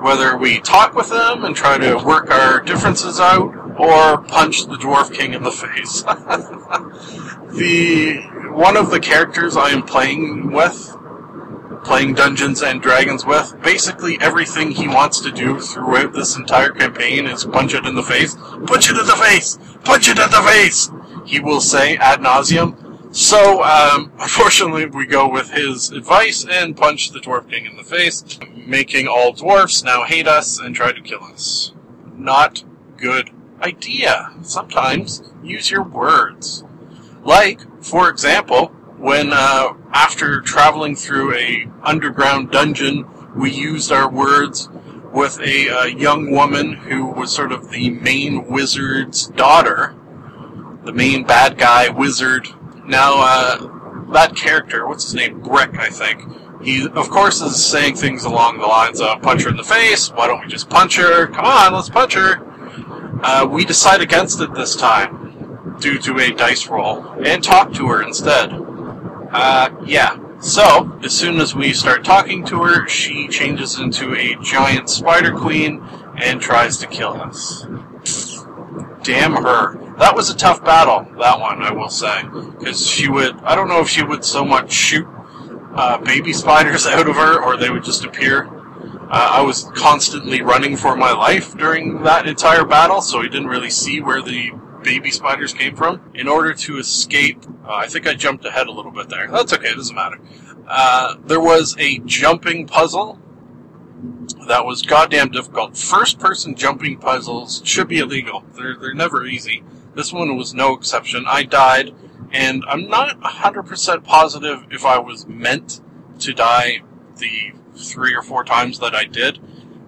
whether 0.00 0.38
we 0.38 0.60
talk 0.60 0.94
with 0.94 1.10
them 1.10 1.44
and 1.44 1.54
try 1.54 1.76
to 1.76 1.96
work 1.96 2.30
our 2.30 2.60
differences 2.62 3.20
out, 3.20 3.54
or 3.78 4.22
punch 4.22 4.64
the 4.66 4.76
dwarf 4.76 5.12
king 5.12 5.34
in 5.34 5.42
the 5.42 5.52
face. 5.52 6.02
the 7.58 8.16
one 8.54 8.78
of 8.78 8.90
the 8.90 8.98
characters 8.98 9.58
I 9.58 9.70
am 9.70 9.82
playing 9.82 10.52
with 10.52 10.96
playing 11.84 12.14
Dungeons 12.14 12.62
and 12.62 12.82
Dragons 12.82 13.24
with. 13.24 13.54
Basically, 13.62 14.18
everything 14.20 14.70
he 14.70 14.88
wants 14.88 15.20
to 15.20 15.30
do 15.30 15.60
throughout 15.60 16.12
this 16.12 16.36
entire 16.36 16.70
campaign 16.70 17.26
is 17.26 17.44
punch 17.44 17.74
it 17.74 17.86
in 17.86 17.94
the 17.94 18.02
face. 18.02 18.34
Punch 18.34 18.90
it 18.90 18.98
in 18.98 19.06
the 19.06 19.16
face! 19.20 19.58
Punch 19.84 20.08
it 20.08 20.18
in 20.18 20.30
the 20.30 20.42
face! 20.42 20.90
He 21.24 21.40
will 21.40 21.60
say 21.60 21.96
ad 21.96 22.20
nauseum. 22.20 23.14
So, 23.14 23.62
um, 23.62 24.12
unfortunately, 24.18 24.86
we 24.86 25.06
go 25.06 25.28
with 25.28 25.50
his 25.50 25.90
advice 25.90 26.44
and 26.44 26.76
punch 26.76 27.10
the 27.10 27.20
Dwarf 27.20 27.50
King 27.50 27.66
in 27.66 27.76
the 27.76 27.84
face, 27.84 28.24
making 28.54 29.06
all 29.08 29.32
dwarfs 29.32 29.82
now 29.82 30.04
hate 30.04 30.28
us 30.28 30.58
and 30.58 30.74
try 30.74 30.92
to 30.92 31.00
kill 31.00 31.24
us. 31.24 31.72
Not 32.16 32.64
good 32.96 33.30
idea. 33.62 34.32
Sometimes 34.42 35.22
use 35.42 35.70
your 35.70 35.82
words. 35.82 36.64
Like, 37.22 37.60
for 37.82 38.08
example, 38.08 38.72
when 38.98 39.30
uh, 39.32 39.74
after 39.92 40.40
traveling 40.40 40.96
through 40.96 41.34
a 41.34 41.66
underground 41.82 42.50
dungeon, 42.50 43.06
we 43.36 43.50
used 43.50 43.92
our 43.92 44.10
words 44.10 44.68
with 45.12 45.40
a 45.40 45.68
uh, 45.68 45.84
young 45.84 46.30
woman 46.30 46.72
who 46.72 47.06
was 47.06 47.34
sort 47.34 47.52
of 47.52 47.70
the 47.70 47.90
main 47.90 48.46
wizard's 48.48 49.28
daughter, 49.28 49.94
the 50.84 50.92
main 50.92 51.24
bad 51.24 51.56
guy 51.56 51.88
wizard. 51.88 52.48
Now, 52.84 53.14
uh, 53.16 54.12
that 54.12 54.34
character, 54.34 54.86
what's 54.86 55.04
his 55.04 55.14
name? 55.14 55.40
Brick, 55.40 55.78
I 55.78 55.90
think. 55.90 56.24
He, 56.62 56.88
of 56.88 57.08
course, 57.08 57.40
is 57.40 57.64
saying 57.64 57.94
things 57.94 58.24
along 58.24 58.58
the 58.58 58.66
lines 58.66 59.00
of 59.00 59.22
punch 59.22 59.44
her 59.44 59.50
in 59.50 59.56
the 59.56 59.64
face, 59.64 60.10
why 60.10 60.26
don't 60.26 60.40
we 60.40 60.48
just 60.48 60.68
punch 60.68 60.96
her? 60.96 61.28
Come 61.28 61.44
on, 61.44 61.72
let's 61.72 61.88
punch 61.88 62.14
her. 62.14 62.44
Uh, 63.22 63.46
we 63.48 63.64
decide 63.64 64.00
against 64.00 64.40
it 64.40 64.52
this 64.54 64.74
time 64.74 65.76
due 65.80 65.98
to 65.98 66.18
a 66.18 66.32
dice 66.32 66.66
roll 66.66 67.06
and 67.24 67.42
talk 67.42 67.72
to 67.74 67.86
her 67.88 68.02
instead. 68.02 68.67
Uh, 69.30 69.70
yeah. 69.84 70.18
So, 70.40 70.98
as 71.02 71.16
soon 71.16 71.40
as 71.40 71.54
we 71.54 71.72
start 71.72 72.04
talking 72.04 72.44
to 72.46 72.62
her, 72.62 72.88
she 72.88 73.28
changes 73.28 73.78
into 73.78 74.14
a 74.14 74.36
giant 74.42 74.88
spider 74.88 75.32
queen 75.32 75.82
and 76.16 76.40
tries 76.40 76.78
to 76.78 76.86
kill 76.86 77.20
us. 77.20 77.66
Damn 79.02 79.32
her. 79.32 79.96
That 79.98 80.14
was 80.14 80.30
a 80.30 80.36
tough 80.36 80.64
battle, 80.64 81.06
that 81.18 81.40
one, 81.40 81.62
I 81.62 81.72
will 81.72 81.88
say. 81.88 82.22
Because 82.22 82.86
she 82.86 83.08
would, 83.08 83.36
I 83.40 83.54
don't 83.54 83.68
know 83.68 83.80
if 83.80 83.88
she 83.88 84.02
would 84.02 84.24
so 84.24 84.44
much 84.44 84.72
shoot 84.72 85.06
uh, 85.74 85.98
baby 85.98 86.32
spiders 86.32 86.86
out 86.86 87.08
of 87.08 87.16
her 87.16 87.42
or 87.42 87.56
they 87.56 87.70
would 87.70 87.84
just 87.84 88.04
appear. 88.04 88.48
Uh, 89.10 89.38
I 89.38 89.40
was 89.40 89.64
constantly 89.74 90.42
running 90.42 90.76
for 90.76 90.94
my 90.94 91.12
life 91.12 91.56
during 91.56 92.02
that 92.02 92.28
entire 92.28 92.64
battle, 92.64 93.00
so 93.00 93.20
I 93.20 93.28
didn't 93.28 93.46
really 93.48 93.70
see 93.70 94.00
where 94.00 94.20
the 94.20 94.52
baby 94.82 95.10
spiders 95.10 95.52
came 95.52 95.76
from. 95.76 96.10
In 96.14 96.28
order 96.28 96.54
to 96.54 96.78
escape, 96.78 97.44
uh, 97.64 97.74
I 97.74 97.86
think 97.86 98.06
I 98.06 98.14
jumped 98.14 98.44
ahead 98.44 98.66
a 98.66 98.72
little 98.72 98.92
bit 98.92 99.08
there. 99.08 99.28
That's 99.30 99.52
okay, 99.52 99.68
it 99.68 99.76
doesn't 99.76 99.94
matter. 99.94 100.18
Uh, 100.66 101.16
there 101.24 101.40
was 101.40 101.76
a 101.78 101.98
jumping 102.00 102.66
puzzle 102.66 103.18
that 104.46 104.64
was 104.64 104.82
goddamn 104.82 105.30
difficult. 105.30 105.76
First 105.76 106.18
person 106.18 106.54
jumping 106.54 106.98
puzzles 106.98 107.62
should 107.64 107.88
be 107.88 107.98
illegal. 107.98 108.44
They're, 108.54 108.76
they're 108.76 108.94
never 108.94 109.26
easy. 109.26 109.62
This 109.94 110.12
one 110.12 110.36
was 110.36 110.54
no 110.54 110.74
exception. 110.74 111.24
I 111.26 111.42
died, 111.44 111.94
and 112.30 112.64
I'm 112.68 112.88
not 112.88 113.20
100% 113.20 114.04
positive 114.04 114.66
if 114.70 114.84
I 114.84 114.98
was 114.98 115.26
meant 115.26 115.80
to 116.20 116.32
die 116.32 116.82
the 117.16 117.52
three 117.74 118.14
or 118.14 118.22
four 118.22 118.44
times 118.44 118.78
that 118.80 118.94
I 118.94 119.04
did 119.04 119.38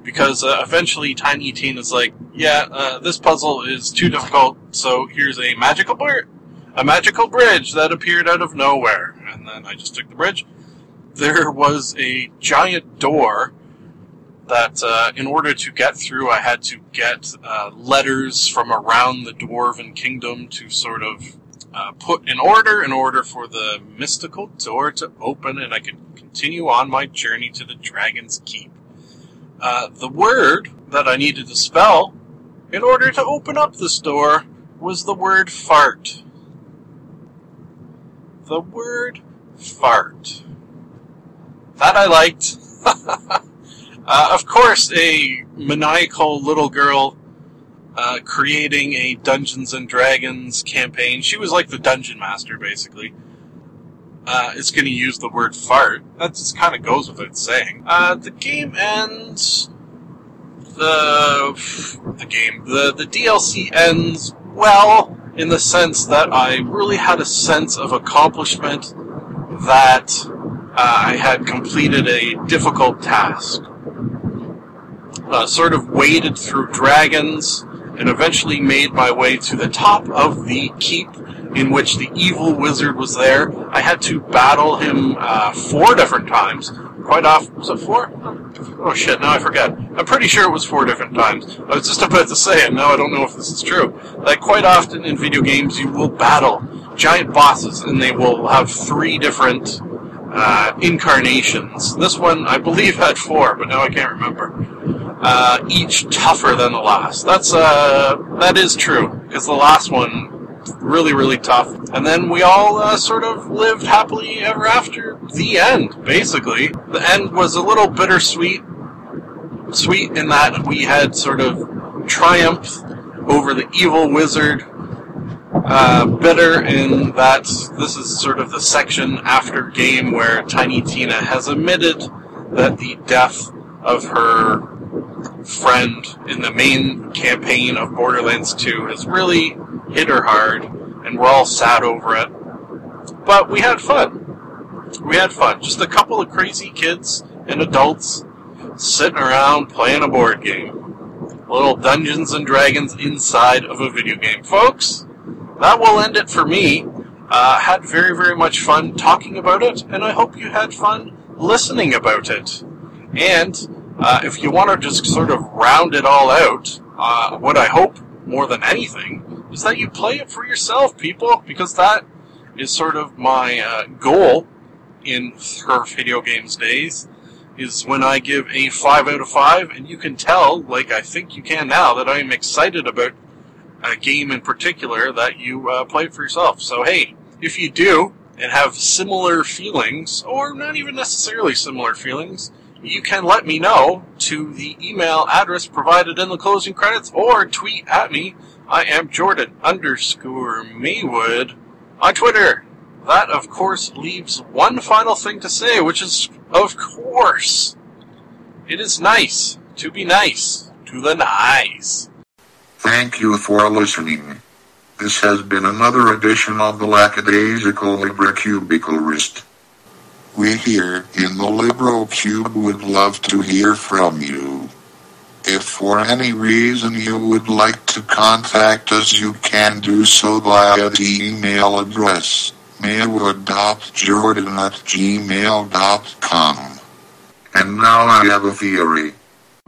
because 0.03 0.43
uh, 0.43 0.61
eventually 0.63 1.15
Tiny 1.15 1.53
Teen 1.53 1.79
is 1.79 1.93
like, 1.93 2.15
yeah, 2.35 2.67
uh, 2.71 2.99
this 2.99 3.19
puzzle 3.19 3.63
is 3.63 3.91
too 3.91 4.09
difficult, 4.09 4.57
so 4.73 5.07
here's 5.07 5.39
a 5.39 5.55
magical 5.55 5.95
bridge, 5.95 6.27
a 6.75 6.85
magical 6.85 7.29
bridge 7.29 7.75
that 7.75 7.93
appeared 7.93 8.29
out 8.29 8.43
of 8.43 8.55
nowhere, 8.55 9.15
and 9.33 9.47
then 9.47 9.67
I 9.67 9.75
just 9.75 9.95
took 9.95 10.09
the 10.09 10.17
bridge. 10.17 10.47
There 11.15 11.51
was 11.51 11.95
a 11.99 12.31
giant 12.39 12.99
door 12.99 13.53
that, 14.47 14.83
uh, 14.83 15.13
in 15.17 15.27
order 15.27 15.55
to 15.55 15.73
get 15.73 15.97
through, 15.97 16.31
I 16.31 16.41
had 16.41 16.63
to 16.63 16.81
get 16.93 17.35
uh, 17.43 17.71
letters 17.75 18.49
from 18.49 18.73
around 18.73 19.25
the 19.25 19.33
dwarven 19.33 19.95
kingdom 19.95 20.49
to 20.49 20.69
sort 20.69 21.03
of 21.03 21.37
uh, 21.73 21.93
put 21.93 22.29
in 22.29 22.41
order 22.41 22.83
in 22.83 22.93
order 22.93 23.23
for 23.23 23.47
the 23.47 23.81
mystical 23.97 24.49
door 24.59 24.91
to 24.93 25.13
open, 25.21 25.59
and 25.59 25.73
I 25.73 25.79
could 25.79 25.97
continue 26.17 26.69
on 26.69 26.91
my 26.91 27.07
journey 27.07 27.51
to 27.51 27.65
the 27.65 27.75
dragon's 27.75 28.43
keep. 28.45 28.73
Uh, 29.61 29.89
the 29.89 30.09
word 30.09 30.71
that 30.89 31.07
I 31.07 31.17
needed 31.17 31.49
to 31.49 31.57
spell 31.57 32.15
in 32.73 32.83
order 32.83 33.11
to 33.11 33.25
open 33.25 33.59
up 33.59 33.77
this 33.77 33.99
door 33.99 34.45
was 34.79 35.05
the 35.05 35.15
word 35.15 35.51
fart. 35.51 36.23
The 38.47 38.61
word 38.61 39.21
fart. 39.57 40.43
That 41.77 41.97
I 41.97 42.07
liked. 42.07 42.57
uh, 42.87 43.41
of 44.33 44.47
course, 44.47 44.91
a 44.93 45.45
maniacal 45.57 46.43
little 46.43 46.71
girl 46.71 47.17
uh, 47.97 48.21
creating 48.25 48.95
a 48.95 49.15
Dungeons 49.17 49.75
and 49.75 49.89
Dragons 49.89 50.63
campaign. 50.63 51.21
She 51.21 51.37
was 51.37 51.53
like 51.53 51.69
the 51.69 51.79
dungeon 51.79 52.19
master, 52.19 52.57
basically 52.57 53.13
uh, 54.27 54.53
is 54.57 54.71
going 54.71 54.85
to 54.85 54.91
use 54.91 55.19
the 55.19 55.29
word 55.29 55.57
fart. 55.57 56.03
That 56.19 56.35
just 56.35 56.57
kind 56.57 56.75
of 56.75 56.83
goes 56.83 57.09
without 57.09 57.37
saying. 57.37 57.85
Uh, 57.87 58.15
the 58.15 58.31
game 58.31 58.75
ends. 58.77 59.71
The 60.59 61.53
the 62.19 62.27
game 62.27 62.65
the 62.65 62.93
the 62.97 63.05
DLC 63.05 63.71
ends 63.73 64.35
well 64.55 65.17
in 65.37 65.49
the 65.49 65.59
sense 65.59 66.07
that 66.07 66.33
I 66.33 66.59
really 66.59 66.97
had 66.97 67.21
a 67.21 67.25
sense 67.25 67.77
of 67.77 67.93
accomplishment 67.93 68.95
that 69.67 70.13
uh, 70.75 71.05
I 71.07 71.17
had 71.17 71.47
completed 71.47 72.09
a 72.09 72.35
difficult 72.47 73.03
task. 73.03 73.63
Uh, 75.25 75.47
sort 75.47 75.75
of 75.75 75.89
waded 75.89 76.37
through 76.37 76.73
dragons 76.73 77.65
and 77.99 78.09
eventually 78.09 78.61
made 78.61 78.93
my 78.93 79.11
way 79.11 79.37
to 79.37 79.57
the 79.57 79.69
top 79.69 80.09
of 80.09 80.47
the 80.47 80.73
keep 80.81 81.09
in 81.55 81.71
which 81.71 81.97
the 81.97 82.11
evil 82.15 82.55
wizard 82.55 82.97
was 82.97 83.17
there. 83.17 83.53
I 83.71 83.81
had 83.81 84.01
to 84.03 84.21
battle 84.21 84.77
him 84.77 85.17
uh, 85.19 85.53
four 85.53 85.95
different 85.95 86.29
times. 86.29 86.71
Quite 87.05 87.25
often, 87.25 87.55
was 87.57 87.69
it 87.71 87.79
four? 87.79 88.11
Oh 88.83 88.95
shit, 88.95 89.21
now 89.21 89.33
I 89.33 89.39
forget. 89.39 89.71
I'm 89.71 90.05
pretty 90.05 90.27
sure 90.27 90.45
it 90.45 90.53
was 90.53 90.65
four 90.65 90.85
different 90.85 91.15
times. 91.15 91.59
I 91.59 91.77
was 91.77 91.87
just 91.89 92.03
about 92.03 92.29
to 92.29 92.37
say 92.37 92.65
it, 92.65 92.73
now 92.73 92.89
I 92.89 92.97
don't 92.97 93.13
know 93.13 93.25
if 93.25 93.35
this 93.35 93.51
is 93.51 93.63
true. 93.63 93.99
Like, 94.19 94.41
quite 94.41 94.65
often 94.65 95.05
in 95.05 95.17
video 95.17 95.43
games, 95.43 95.79
you 95.79 95.89
will 95.89 96.09
battle 96.09 96.63
giant 96.97 97.33
bosses, 97.33 97.81
and 97.81 98.01
they 98.01 98.13
will 98.13 98.47
have 98.47 98.71
three 98.71 99.19
different 99.19 99.81
uh, 100.33 100.73
incarnations. 100.83 101.97
This 101.97 102.19
one, 102.19 102.47
I 102.47 102.59
believe, 102.59 102.97
had 102.97 103.19
four, 103.19 103.57
but 103.57 103.69
now 103.69 103.83
I 103.83 103.89
can't 103.89 104.13
remember. 104.13 104.55
Uh, 105.23 105.65
each 105.69 106.05
tougher 106.15 106.55
than 106.55 106.73
the 106.73 106.79
last. 106.79 107.27
That's 107.27 107.53
uh, 107.53 108.17
that 108.41 108.57
is 108.57 108.75
true 108.75 109.21
because 109.27 109.45
the 109.45 109.53
last 109.53 109.91
one 109.91 110.40
really, 110.77 111.13
really 111.13 111.39
tough. 111.39 111.69
And 111.93 112.07
then 112.07 112.29
we 112.29 112.43
all 112.43 112.79
uh, 112.79 112.97
sort 112.97 113.25
of 113.25 113.51
lived 113.51 113.83
happily 113.83 114.41
ever 114.41 114.67
after. 114.67 115.19
The 115.35 115.59
end, 115.59 116.05
basically. 116.05 116.69
The 116.69 117.05
end 117.13 117.33
was 117.33 117.55
a 117.55 117.63
little 117.63 117.89
bittersweet, 117.89 118.63
sweet 119.73 120.13
in 120.13 120.29
that 120.29 120.67
we 120.67 120.83
had 120.85 121.15
sort 121.15 121.41
of 121.41 122.07
triumphed 122.07 122.85
over 123.29 123.55
the 123.55 123.69
evil 123.73 124.11
wizard. 124.11 124.65
Uh, 125.53 126.07
bitter 126.07 126.65
in 126.65 127.13
that 127.13 127.45
this 127.79 127.97
is 127.97 128.21
sort 128.21 128.39
of 128.39 128.51
the 128.51 128.61
section 128.61 129.19
after 129.25 129.69
game 129.71 130.13
where 130.13 130.43
Tiny 130.43 130.81
Tina 130.81 131.15
has 131.15 131.49
admitted 131.49 132.01
that 132.53 132.79
the 132.79 132.97
death 133.07 133.51
of 133.83 134.05
her 134.05 134.61
friend 135.45 136.07
in 136.29 136.41
the 136.41 136.53
main 136.53 137.11
campaign 137.13 137.77
of 137.77 137.95
Borderlands 137.95 138.55
2 138.55 138.87
has 138.87 139.07
really 139.07 139.57
hit 139.93 140.09
her 140.09 140.23
hard, 140.23 140.65
and 140.65 141.19
we're 141.19 141.27
all 141.27 141.47
sad 141.47 141.83
over 141.83 142.17
it. 142.17 142.29
But 143.25 143.51
we 143.51 143.61
had 143.61 143.81
fun. 143.81 144.27
We 145.05 145.17
had 145.17 145.33
fun. 145.33 145.63
Just 145.63 145.81
a 145.81 145.87
couple 145.87 146.21
of 146.21 146.31
crazy 146.31 146.71
kids 146.71 147.23
and 147.47 147.63
adults 147.63 148.25
sitting 148.77 149.19
around 149.19 149.67
playing 149.67 150.03
a 150.03 150.09
board 150.09 150.43
game. 150.43 151.45
Little 151.49 151.77
Dungeons 151.77 152.33
and 152.33 152.47
Dragons 152.47 152.95
inside 152.95 153.65
of 153.65 153.81
a 153.81 153.91
video 153.91 154.17
game. 154.17 154.45
Folks, 154.45 155.07
that 155.61 155.79
will 155.79 156.01
end 156.01 156.17
it 156.17 156.31
for 156.31 156.47
me. 156.47 156.87
Uh, 157.29 157.59
had 157.59 157.85
very, 157.85 158.17
very 158.17 158.37
much 158.37 158.61
fun 158.61 158.95
talking 158.97 159.37
about 159.37 159.63
it, 159.63 159.83
and 159.83 160.05
I 160.05 160.13
hope 160.13 160.37
you 160.37 160.51
had 160.51 160.75
fun 160.75 161.17
listening 161.37 161.95
about 161.95 162.29
it. 162.31 162.63
And 163.15 163.95
uh, 163.99 164.21
if 164.25 164.43
you 164.43 164.51
want 164.51 164.71
to 164.71 164.77
just 164.77 165.07
sort 165.07 165.31
of 165.31 165.41
round 165.53 165.95
it 165.95 166.05
all 166.05 166.31
out, 166.31 166.81
uh, 166.99 167.39
what 167.39 167.57
I 167.57 167.67
hope 167.67 167.99
more 168.31 168.47
than 168.47 168.63
anything 168.63 169.45
is 169.53 169.63
that 169.63 169.79
you 169.79 169.91
play 169.91 170.17
it 170.17 170.31
for 170.31 170.47
yourself, 170.47 170.97
people, 170.97 171.43
because 171.47 171.75
that 171.75 172.05
is 172.57 172.71
sort 172.71 172.97
of 172.97 173.19
my 173.19 173.59
uh, 173.59 173.87
goal 173.99 174.47
in 175.05 175.35
her 175.67 175.85
video 175.85 176.21
games 176.21 176.57
days. 176.57 177.09
Is 177.59 177.85
when 177.85 178.03
I 178.03 178.21
give 178.21 178.47
a 178.51 178.71
five 178.71 179.07
out 179.07 179.21
of 179.21 179.29
five, 179.29 179.71
and 179.71 179.87
you 179.87 179.99
can 179.99 180.17
tell, 180.17 180.63
like 180.63 180.91
I 180.91 181.03
think 181.03 181.37
you 181.37 181.43
can 181.43 181.69
now, 181.69 181.93
that 181.95 182.09
I 182.09 182.19
am 182.19 182.33
excited 182.33 182.87
about 182.87 183.13
a 183.83 183.97
game 183.97 184.31
in 184.31 184.41
particular 184.41 185.13
that 185.13 185.39
you 185.39 185.69
uh, 185.69 185.85
play 185.85 186.09
for 186.09 186.23
yourself. 186.23 186.63
So 186.63 186.85
hey, 186.85 187.15
if 187.43 187.59
you 187.59 187.71
do 187.71 188.15
and 188.39 188.51
have 188.53 188.75
similar 188.77 189.45
feelings, 189.45 190.23
or 190.23 190.55
not 190.55 190.77
even 190.77 190.95
necessarily 190.95 191.55
similar 191.55 191.95
feelings, 191.95 192.51
you 192.83 193.03
can 193.03 193.25
let 193.25 193.47
me 193.47 193.59
know 193.59 194.05
to 194.19 194.53
the 194.55 194.77
email 194.81 195.27
address 195.31 195.67
provided 195.67 196.19
in 196.19 196.29
the 196.29 196.37
closing 196.37 196.75
credits 196.75 197.11
or 197.15 197.47
tweet 197.47 197.87
at 197.89 198.11
me. 198.11 198.35
I 198.69 198.85
am 198.85 199.11
Jordan 199.11 199.57
underscore 199.63 200.65
Maywood 200.65 201.55
on 202.01 202.15
Twitter. 202.15 202.65
That, 203.07 203.31
of 203.31 203.49
course, 203.49 203.93
leaves 203.95 204.41
one 204.53 204.81
final 204.81 205.15
thing 205.15 205.41
to 205.41 205.49
say, 205.49 205.81
which 205.81 206.03
is, 206.03 206.29
of 206.53 206.77
course, 206.77 207.77
it 208.69 208.81
is 208.81 209.01
nice 209.01 209.59
to 209.77 209.91
be 209.91 210.05
nice 210.05 210.71
to 210.87 211.01
the 211.01 211.15
nice. 211.15 212.09
Thank 212.79 213.21
you 213.21 213.37
for 213.37 213.69
listening. 213.69 214.43
This 214.99 215.21
has 215.21 215.43
been 215.43 215.65
another 215.65 216.13
edition 216.13 216.61
of 216.61 216.79
the 216.79 216.87
Lackadaisical 216.87 217.97
Librocubicularist. 217.99 219.45
We 220.41 220.57
here 220.57 221.05
in 221.17 221.37
the 221.37 221.51
Liberal 221.51 222.07
Cube 222.07 222.55
would 222.55 222.83
love 222.83 223.21
to 223.29 223.43
hear 223.43 223.75
from 223.75 224.23
you. 224.23 224.71
If 225.45 225.65
for 225.65 226.01
any 226.01 226.33
reason 226.33 226.95
you 226.95 227.19
would 227.19 227.51
like 227.51 227.85
to 227.93 228.01
contact 228.01 228.91
us, 228.91 229.13
you 229.13 229.35
can 229.35 229.81
do 229.81 230.07
so 230.07 230.41
via 230.41 230.89
the 230.89 231.19
email 231.21 231.79
address 231.79 232.55
maywood.jordan 232.81 234.49
at 234.49 234.73
gmail.com. 234.89 236.57
And 237.55 237.77
now 237.77 238.07
I 238.07 238.25
have 238.25 238.47
a 238.47 238.55
theory. 238.55 239.13